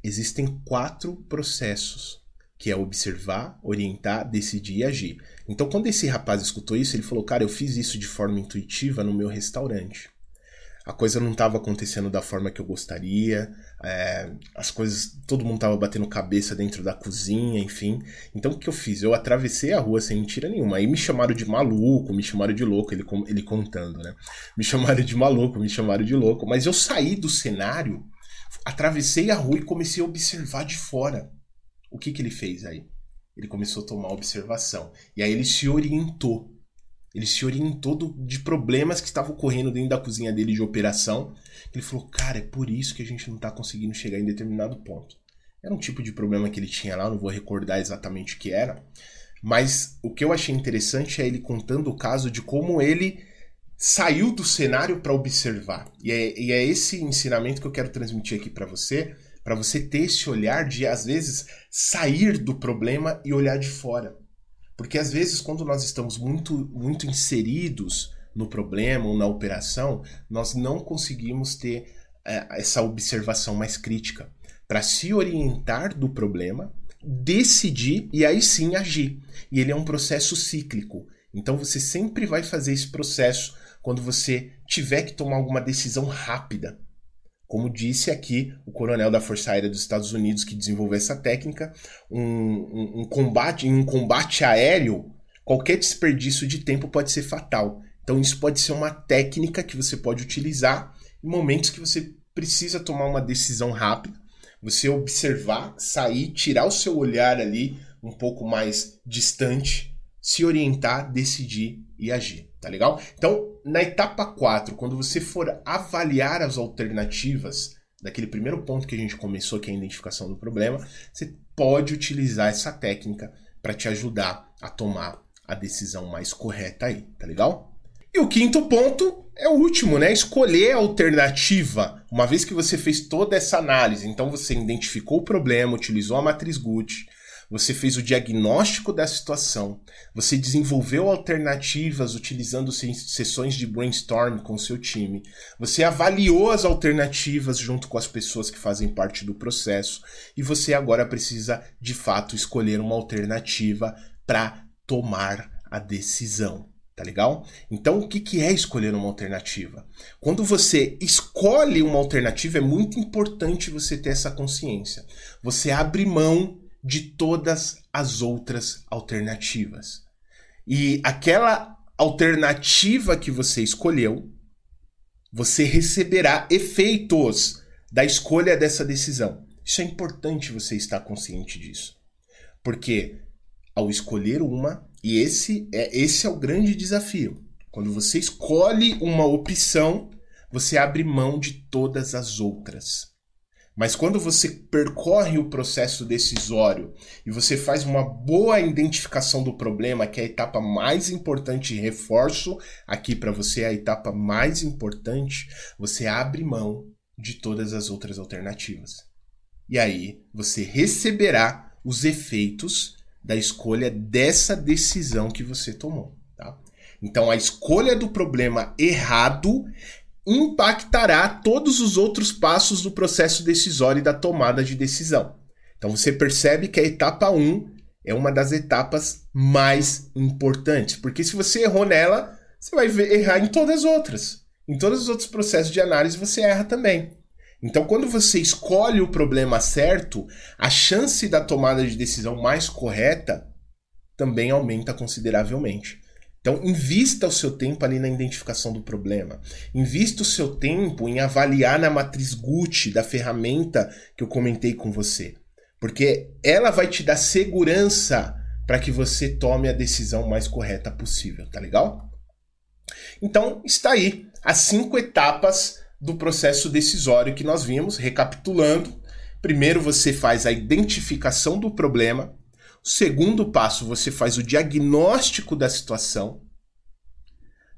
existem 0.04 0.62
quatro 0.66 1.16
processos, 1.30 2.20
que 2.58 2.70
é 2.70 2.76
observar, 2.76 3.58
orientar, 3.64 4.30
decidir 4.30 4.78
e 4.78 4.84
agir. 4.84 5.24
Então, 5.48 5.70
quando 5.70 5.88
esse 5.88 6.08
rapaz 6.08 6.42
escutou 6.42 6.76
isso, 6.76 6.96
ele 6.96 7.04
falou: 7.04 7.24
Cara, 7.24 7.44
eu 7.44 7.50
fiz 7.50 7.78
isso 7.78 7.98
de 7.98 8.08
forma 8.08 8.40
intuitiva 8.40 9.04
no 9.04 9.14
meu 9.14 9.30
restaurante 9.30 10.10
a 10.90 10.94
coisa 10.94 11.20
não 11.20 11.34
estava 11.34 11.58
acontecendo 11.58 12.10
da 12.10 12.20
forma 12.20 12.50
que 12.50 12.60
eu 12.60 12.66
gostaria, 12.66 13.54
é, 13.84 14.30
as 14.56 14.72
coisas, 14.72 15.18
todo 15.26 15.46
mundo 15.46 15.56
estava 15.56 15.78
batendo 15.78 16.08
cabeça 16.08 16.56
dentro 16.56 16.84
da 16.84 16.94
cozinha, 16.94 17.60
enfim. 17.60 18.00
Então 18.36 18.52
o 18.52 18.60
que 18.60 18.68
eu 18.68 18.74
fiz? 18.74 19.02
Eu 19.02 19.14
atravessei 19.14 19.72
a 19.72 19.80
rua 19.80 20.02
sem 20.02 20.20
mentira 20.20 20.50
nenhuma. 20.50 20.78
Aí 20.78 20.88
me 20.88 20.98
chamaram 20.98 21.34
de 21.34 21.46
maluco, 21.46 22.14
me 22.14 22.22
chamaram 22.22 22.54
de 22.54 22.66
louco, 22.66 22.94
ele, 22.94 23.06
ele 23.28 23.42
contando, 23.42 24.00
né? 24.00 24.14
Me 24.58 24.64
chamaram 24.64 25.04
de 25.04 25.16
maluco, 25.16 25.60
me 25.60 25.70
chamaram 25.70 26.04
de 26.04 26.16
louco. 26.16 26.46
Mas 26.46 26.66
eu 26.66 26.74
saí 26.74 27.16
do 27.16 27.30
cenário, 27.30 28.04
atravessei 28.66 29.32
a 29.32 29.36
rua 29.36 29.58
e 29.58 29.64
comecei 29.64 30.04
a 30.04 30.06
observar 30.06 30.66
de 30.66 30.78
fora. 30.78 31.32
O 31.90 31.98
que, 31.98 32.12
que 32.12 32.22
ele 32.22 32.32
fez 32.32 32.66
aí? 32.66 32.86
Ele 33.36 33.48
começou 33.48 33.84
a 33.84 33.88
tomar 33.88 34.10
observação. 34.10 34.92
E 35.16 35.24
aí 35.24 35.32
ele 35.32 35.46
se 35.46 35.70
orientou 35.70 36.59
ele 37.14 37.26
se 37.26 37.45
orientou 37.45 37.95
do, 37.95 38.14
de 38.26 38.39
problemas 38.39 39.01
que 39.01 39.07
estavam 39.07 39.32
ocorrendo 39.32 39.72
dentro 39.72 39.89
da 39.89 39.97
cozinha 39.97 40.32
dele 40.32 40.53
de 40.53 40.62
operação. 40.62 41.34
Ele 41.74 41.84
falou, 41.84 42.07
cara, 42.07 42.38
é 42.38 42.41
por 42.41 42.70
isso 42.70 42.93
que 42.93 43.01
a 43.01 43.05
gente 43.05 43.28
não 43.28 43.36
está 43.36 43.49
conseguindo 43.49 43.93
chegar 43.93 44.20
em 44.20 44.26
determinado 44.26 44.78
ponto. 44.78 45.18
Era 45.64 45.74
um 45.74 45.80
tipo 45.80 46.01
de 46.01 46.12
problema 46.12 46.49
que 46.49 46.60
ele 46.60 46.68
tinha 46.68 46.95
lá, 46.95 47.10
não 47.10 47.18
vou 47.18 47.30
recordar 47.30 47.80
exatamente 47.80 48.36
o 48.36 48.39
que 48.39 48.51
era. 48.51 48.84
Mas 49.41 49.97
o 50.03 50.14
que 50.14 50.24
eu 50.24 50.32
achei 50.32 50.53
interessante 50.53 51.22
é 51.22 51.28
ele 51.28 51.39
contando 51.39 51.89
o 51.89 51.97
caso 51.97 52.30
de 52.30 52.41
como 52.41 52.82
ele 52.82 53.24
saiu 53.78 54.32
do 54.32 54.43
cenário 54.43 54.99
para 54.99 55.14
observar. 55.14 55.91
E 56.03 56.12
é, 56.12 56.39
e 56.39 56.51
é 56.51 56.64
esse 56.64 57.01
ensinamento 57.01 57.62
que 57.62 57.68
eu 57.68 57.72
quero 57.72 57.89
transmitir 57.89 58.39
aqui 58.39 58.49
para 58.49 58.66
você, 58.66 59.16
para 59.43 59.55
você 59.55 59.80
ter 59.80 60.03
esse 60.03 60.30
olhar 60.30 60.68
de, 60.68 60.86
às 60.86 61.05
vezes, 61.05 61.47
sair 61.72 62.38
do 62.38 62.55
problema 62.55 63.22
e 63.24 63.34
olhar 63.34 63.57
de 63.57 63.70
fora. 63.70 64.16
Porque 64.80 64.98
às 64.98 65.12
vezes, 65.12 65.42
quando 65.42 65.66
nós 65.66 65.84
estamos 65.84 66.18
muito, 66.18 66.58
muito 66.72 67.06
inseridos 67.06 68.16
no 68.34 68.48
problema 68.48 69.08
ou 69.08 69.18
na 69.18 69.26
operação, 69.26 70.04
nós 70.30 70.56
não 70.56 70.80
conseguimos 70.80 71.56
ter 71.56 71.94
é, 72.24 72.48
essa 72.52 72.82
observação 72.82 73.56
mais 73.56 73.76
crítica 73.76 74.32
para 74.70 74.82
se 74.82 75.14
orientar 75.14 75.94
do 75.94 76.08
problema, 76.08 76.72
decidir 77.04 78.08
e 78.14 78.26
aí 78.26 78.42
sim 78.42 78.78
agir. 78.78 79.22
E 79.52 79.60
ele 79.60 79.74
é 79.74 79.76
um 79.76 79.84
processo 79.84 80.34
cíclico. 80.34 81.06
Então 81.34 81.58
você 81.58 81.78
sempre 81.78 82.26
vai 82.26 82.42
fazer 82.42 82.72
esse 82.72 82.88
processo 82.88 83.58
quando 83.82 84.02
você 84.02 84.54
tiver 84.66 85.02
que 85.02 85.12
tomar 85.12 85.36
alguma 85.36 85.60
decisão 85.60 86.06
rápida. 86.06 86.80
Como 87.50 87.68
disse 87.68 88.12
aqui 88.12 88.54
o 88.64 88.72
coronel 88.72 89.10
da 89.10 89.20
Força 89.20 89.52
Aérea 89.52 89.72
dos 89.72 89.82
Estados 89.82 90.14
Unidos 90.14 90.43
que 90.43 90.54
desenvolveu 90.54 90.95
essa 90.95 91.16
técnica, 91.16 91.74
um, 92.10 92.22
um, 92.22 93.02
um 93.02 93.06
combate 93.06 93.68
em 93.68 93.74
um 93.74 93.84
combate 93.84 94.43
aéreo, 94.43 95.12
qualquer 95.43 95.78
desperdício 95.78 96.47
de 96.47 96.60
tempo 96.60 96.88
pode 96.88 97.12
ser 97.12 97.24
fatal. 97.24 97.82
Então 98.04 98.22
isso 98.22 98.39
pode 98.39 98.60
ser 98.60 98.74
uma 98.74 98.91
técnica 98.91 99.64
que 99.64 99.76
você 99.76 99.97
pode 99.97 100.22
utilizar 100.22 100.95
em 101.24 101.28
momentos 101.28 101.72
que 101.72 101.80
você 101.80 102.14
precisa 102.36 102.80
tomar 102.80 103.08
uma 103.08 103.20
decisão 103.20 103.72
rápida, 103.72 104.16
você 104.62 104.88
observar, 104.88 105.74
sair, 105.80 106.32
tirar 106.34 106.66
o 106.66 106.72
seu 106.72 107.00
olhar 107.00 107.39
ali 107.39 107.80
um 108.04 108.12
pouco 108.12 108.47
mais 108.47 109.02
distante, 109.04 109.97
se 110.22 110.45
orientar, 110.45 111.12
decidir 111.12 111.84
e 111.97 112.12
agir 112.12 112.49
tá 112.62 112.70
legal? 112.70 113.01
Então, 113.18 113.60
na 113.66 113.82
etapa 113.82 114.26
4, 114.26 114.76
quando 114.76 114.95
você 114.95 115.20
for 115.20 115.62
avaliar 115.66 116.41
as 116.41 116.57
alternativas 116.57 117.76
daquele 118.01 118.28
primeiro 118.28 118.64
ponto 118.64 118.88
que 118.88 118.95
a 118.95 118.97
gente 118.97 119.18
começou, 119.18 119.60
que 119.60 119.70
é 119.70 119.74
a 119.74 119.78
identificação 119.78 120.28
do 120.28 120.38
problema, 120.38 120.86
você 121.12 121.36
pode 121.55 121.93
utilizar 121.93 122.49
essa 122.49 122.72
técnica 122.72 123.32
para 123.62 123.74
te 123.74 123.88
ajudar 123.88 124.49
a 124.62 124.70
tomar 124.70 125.22
a 125.47 125.55
decisão 125.55 126.05
mais 126.05 126.32
correta 126.32 126.86
aí, 126.86 127.01
tá 127.18 127.28
legal? 127.28 127.76
E 128.14 128.20
o 128.20 128.28
quinto 128.28 128.64
ponto 128.64 129.30
é 129.38 129.47
o 129.47 129.53
último, 129.53 129.99
né? 129.99 130.12
Escolher 130.12 130.72
a 130.72 130.78
alternativa. 130.78 132.03
Uma 132.12 132.26
vez 132.26 132.43
que 132.43 132.53
você 132.53 132.78
fez 132.78 133.07
toda 133.07 133.36
essa 133.36 133.57
análise, 133.57 134.07
então 134.07 134.30
você 134.30 134.53
identificou 134.53 135.20
o 135.20 135.24
problema, 135.24 135.76
utilizou 135.76 136.18
a 136.18 136.22
matriz 136.22 136.57
Gucci, 136.57 137.05
você 137.50 137.74
fez 137.74 137.97
o 137.97 138.04
diagnóstico 138.04 138.93
da 138.93 139.08
situação, 139.08 139.82
você 140.14 140.38
desenvolveu 140.38 141.10
alternativas 141.10 142.14
utilizando 142.14 142.72
sessões 142.72 143.56
de 143.56 143.66
brainstorm 143.66 144.39
com 144.39 144.58
seu 144.58 144.78
time, 144.78 145.24
você 145.60 145.84
avaliou 145.84 146.52
as 146.52 146.64
alternativas 146.64 147.58
junto 147.58 147.88
com 147.88 147.97
as 147.97 148.08
pessoas 148.08 148.52
que 148.52 148.58
fazem 148.58 148.89
parte 148.89 149.26
do 149.26 149.34
processo 149.34 150.02
e 150.38 150.43
você 150.43 150.74
agora 150.74 151.06
precisa 151.06 151.64
de 151.82 151.93
fato 151.93 152.36
escolher 152.36 152.80
uma 152.80 152.95
alternativa 152.95 153.95
para 154.28 154.64
tomar 154.86 155.50
a 155.72 155.80
decisão. 155.80 156.70
Tá 156.95 157.06
legal? 157.06 157.47
Então, 157.72 157.97
o 157.97 158.10
que, 158.10 158.20
que 158.20 158.41
é 158.41 158.52
escolher 158.52 158.93
uma 158.93 159.08
alternativa? 159.08 159.88
Quando 160.20 160.43
você 160.43 160.97
escolhe 161.00 161.82
uma 161.82 161.97
alternativa, 161.97 162.58
é 162.58 162.62
muito 162.62 163.00
importante 163.00 163.72
você 163.72 163.97
ter 163.97 164.10
essa 164.10 164.30
consciência. 164.30 165.06
Você 165.41 165.72
abre 165.72 166.06
mão 166.06 166.60
de 166.84 167.02
todas 167.02 167.78
as 167.92 168.22
outras 168.22 168.84
alternativas. 168.90 170.04
E 170.66 171.02
aquela 171.04 171.78
alternativa 171.98 173.18
que 173.18 173.32
você 173.32 173.62
escolheu, 173.62 174.32
você 175.32 175.64
receberá 175.64 176.48
efeitos 176.50 177.62
da 177.92 178.06
escolha 178.06 178.56
dessa 178.56 178.86
decisão. 178.86 179.46
Isso 179.66 179.82
é 179.82 179.84
importante 179.84 180.52
você 180.52 180.76
estar 180.76 181.00
consciente 181.02 181.60
disso. 181.60 181.98
Porque 182.64 183.20
ao 183.76 183.90
escolher 183.90 184.42
uma, 184.42 184.88
e 185.04 185.20
esse 185.20 185.68
é 185.74 185.98
esse 185.98 186.26
é 186.26 186.30
o 186.30 186.40
grande 186.40 186.76
desafio. 186.76 187.44
Quando 187.72 187.94
você 187.94 188.20
escolhe 188.20 188.94
uma 188.96 189.26
opção, 189.26 190.10
você 190.52 190.78
abre 190.78 191.04
mão 191.04 191.40
de 191.40 191.54
todas 191.70 192.16
as 192.16 192.40
outras. 192.40 193.12
Mas 193.80 193.96
quando 193.96 194.20
você 194.20 194.50
percorre 194.50 195.38
o 195.38 195.50
processo 195.50 196.04
decisório 196.04 196.94
e 197.26 197.32
você 197.32 197.56
faz 197.56 197.86
uma 197.86 198.04
boa 198.04 198.60
identificação 198.60 199.42
do 199.42 199.56
problema, 199.56 200.06
que 200.06 200.20
é 200.20 200.24
a 200.24 200.28
etapa 200.28 200.60
mais 200.60 201.10
importante, 201.10 201.80
reforço 201.80 202.58
aqui 202.86 203.16
para 203.16 203.32
você 203.32 203.64
a 203.64 203.72
etapa 203.72 204.12
mais 204.12 204.64
importante, 204.64 205.48
você 205.78 206.08
abre 206.08 206.44
mão 206.44 206.92
de 207.18 207.36
todas 207.36 207.72
as 207.72 207.90
outras 207.90 208.20
alternativas. 208.20 208.98
E 209.70 209.80
aí 209.80 210.20
você 210.34 210.62
receberá 210.62 211.72
os 211.82 212.04
efeitos 212.04 212.98
da 213.24 213.38
escolha 213.38 213.90
dessa 213.90 214.58
decisão 214.58 215.32
que 215.32 215.42
você 215.42 215.72
tomou. 215.72 216.18
Tá? 216.36 216.60
Então, 217.02 217.32
a 217.32 217.36
escolha 217.38 217.96
do 217.96 218.10
problema 218.10 218.76
errado 218.78 219.64
impactará 220.30 221.28
todos 221.28 221.80
os 221.80 221.98
outros 221.98 222.32
passos 222.32 222.82
do 222.82 222.92
processo 222.92 223.44
decisório 223.44 224.00
e 224.00 224.04
da 224.04 224.14
tomada 224.14 224.64
de 224.64 224.76
decisão. 224.76 225.36
Então, 225.78 225.90
você 225.90 226.12
percebe 226.12 226.68
que 226.68 226.80
a 226.80 226.84
etapa 226.84 227.30
1 227.30 227.68
é 228.06 228.14
uma 228.14 228.32
das 228.32 228.52
etapas 228.52 229.28
mais 229.34 230.12
importantes, 230.16 230.96
porque 230.98 231.24
se 231.24 231.36
você 231.36 231.64
errou 231.64 231.86
nela, 231.86 232.38
você 232.60 232.76
vai 232.76 232.88
errar 232.88 233.40
em 233.40 233.48
todas 233.48 233.80
as 233.80 233.84
outras. 233.84 234.42
Em 234.68 234.78
todos 234.78 235.02
os 235.02 235.10
outros 235.10 235.28
processos 235.28 235.72
de 235.72 235.82
análise 235.82 236.18
você 236.18 236.42
erra 236.42 236.64
também. 236.64 237.18
Então, 237.62 237.86
quando 237.86 238.08
você 238.08 238.40
escolhe 238.40 239.02
o 239.02 239.12
problema 239.12 239.60
certo, 239.60 240.26
a 240.58 240.70
chance 240.70 241.28
da 241.28 241.42
tomada 241.42 241.86
de 241.86 241.98
decisão 241.98 242.42
mais 242.42 242.70
correta 242.70 243.48
também 244.16 244.52
aumenta 244.52 244.94
consideravelmente. 244.94 246.00
Então, 246.42 246.62
invista 246.64 247.28
o 247.28 247.32
seu 247.32 247.52
tempo 247.52 247.84
ali 247.84 248.00
na 248.00 248.08
identificação 248.08 248.72
do 248.72 248.82
problema. 248.82 249.42
Invista 249.74 250.22
o 250.22 250.26
seu 250.26 250.56
tempo 250.56 251.08
em 251.08 251.20
avaliar 251.20 251.78
na 251.78 251.90
matriz 251.90 252.34
Gucci 252.34 252.92
da 252.92 253.04
ferramenta 253.04 253.90
que 254.16 254.24
eu 254.24 254.28
comentei 254.28 254.74
com 254.74 254.92
você. 254.92 255.36
Porque 255.80 256.30
ela 256.44 256.72
vai 256.72 256.88
te 256.88 257.04
dar 257.04 257.18
segurança 257.18 258.36
para 258.66 258.80
que 258.80 258.92
você 258.92 259.30
tome 259.30 259.68
a 259.68 259.74
decisão 259.74 260.28
mais 260.28 260.48
correta 260.48 260.92
possível, 260.92 261.50
tá 261.50 261.60
legal? 261.60 262.10
Então, 263.22 263.62
está 263.66 263.92
aí 263.92 264.28
as 264.44 264.58
cinco 264.60 264.98
etapas 264.98 265.80
do 266.00 266.16
processo 266.16 266.70
decisório 266.70 267.36
que 267.36 267.44
nós 267.44 267.64
vimos, 267.64 267.98
recapitulando. 267.98 269.02
Primeiro 269.42 269.82
você 269.82 270.14
faz 270.14 270.46
a 270.46 270.52
identificação 270.52 271.60
do 271.60 271.72
problema. 271.72 272.34
Segundo 272.84 273.52
passo, 273.52 273.86
você 273.86 274.12
faz 274.12 274.38
o 274.38 274.44
diagnóstico 274.44 275.56
da 275.56 275.70
situação. 275.70 276.42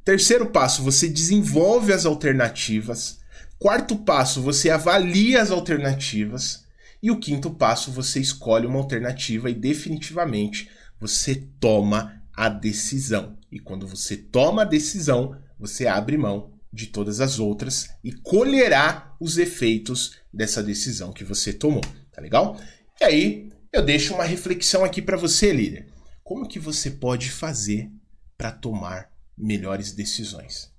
Terceiro 0.04 0.50
passo, 0.50 0.84
você 0.84 1.08
desenvolve 1.08 1.94
as 1.94 2.06
alternativas. 2.06 3.20
Quarto 3.60 3.96
passo, 3.98 4.42
você 4.42 4.70
avalia 4.70 5.42
as 5.42 5.52
alternativas. 5.52 6.66
E 7.04 7.12
o 7.12 7.20
quinto 7.20 7.52
passo, 7.52 7.92
você 7.92 8.20
escolhe 8.20 8.66
uma 8.66 8.80
alternativa 8.80 9.50
e 9.50 9.56
definitivamente 9.56 10.70
você 11.00 11.36
toma 11.60 12.22
a 12.34 12.48
decisão. 12.48 13.38
E 13.52 13.60
quando 13.60 13.88
você 13.88 14.16
toma 14.16 14.62
a 14.62 14.66
decisão, 14.66 15.36
você 15.60 15.88
abre 15.88 16.18
mão 16.18 16.54
de 16.72 16.88
todas 16.88 17.20
as 17.20 17.38
outras 17.38 17.90
e 18.04 18.12
colherá 18.12 19.16
os 19.20 19.38
efeitos 19.38 20.16
dessa 20.34 20.64
decisão 20.64 21.12
que 21.12 21.24
você 21.24 21.52
tomou, 21.52 21.84
tá 22.12 22.22
legal? 22.22 22.60
E 23.00 23.04
aí, 23.04 23.51
eu 23.72 23.84
deixo 23.84 24.14
uma 24.14 24.26
reflexão 24.26 24.84
aqui 24.84 25.02
para 25.02 25.18
você, 25.18 25.54
líder. 25.54 25.88
Como 26.24 26.48
que 26.48 26.60
você 26.60 26.92
pode 26.92 27.32
fazer 27.32 27.90
para 28.38 28.52
tomar 28.52 29.12
melhores 29.38 29.94
decisões? 29.94 30.72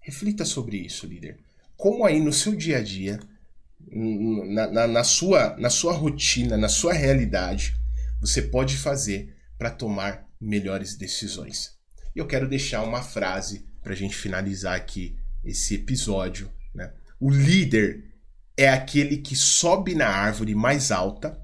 Reflita 0.00 0.44
sobre 0.44 0.76
isso, 0.76 1.06
líder. 1.06 1.38
Como 1.76 2.04
aí 2.04 2.20
no 2.20 2.32
seu 2.32 2.54
dia 2.54 2.78
a 2.78 2.82
dia, 2.82 3.20
na, 3.80 4.66
na, 4.66 4.86
na 4.86 5.04
sua, 5.04 5.56
na 5.56 5.70
sua 5.70 5.92
rotina, 5.92 6.56
na 6.56 6.68
sua 6.68 6.92
realidade, 6.92 7.74
você 8.20 8.42
pode 8.42 8.76
fazer 8.76 9.34
para 9.56 9.70
tomar 9.70 10.28
melhores 10.40 10.96
decisões? 10.96 11.78
E 12.14 12.18
eu 12.18 12.26
quero 12.26 12.48
deixar 12.48 12.82
uma 12.82 13.02
frase 13.02 13.64
para 13.82 13.92
a 13.92 13.96
gente 13.96 14.16
finalizar 14.16 14.74
aqui 14.74 15.16
esse 15.44 15.76
episódio. 15.76 16.50
Né? 16.74 16.92
O 17.20 17.30
líder 17.30 18.12
é 18.56 18.68
aquele 18.68 19.18
que 19.18 19.36
sobe 19.36 19.94
na 19.94 20.08
árvore 20.08 20.54
mais 20.54 20.90
alta, 20.90 21.39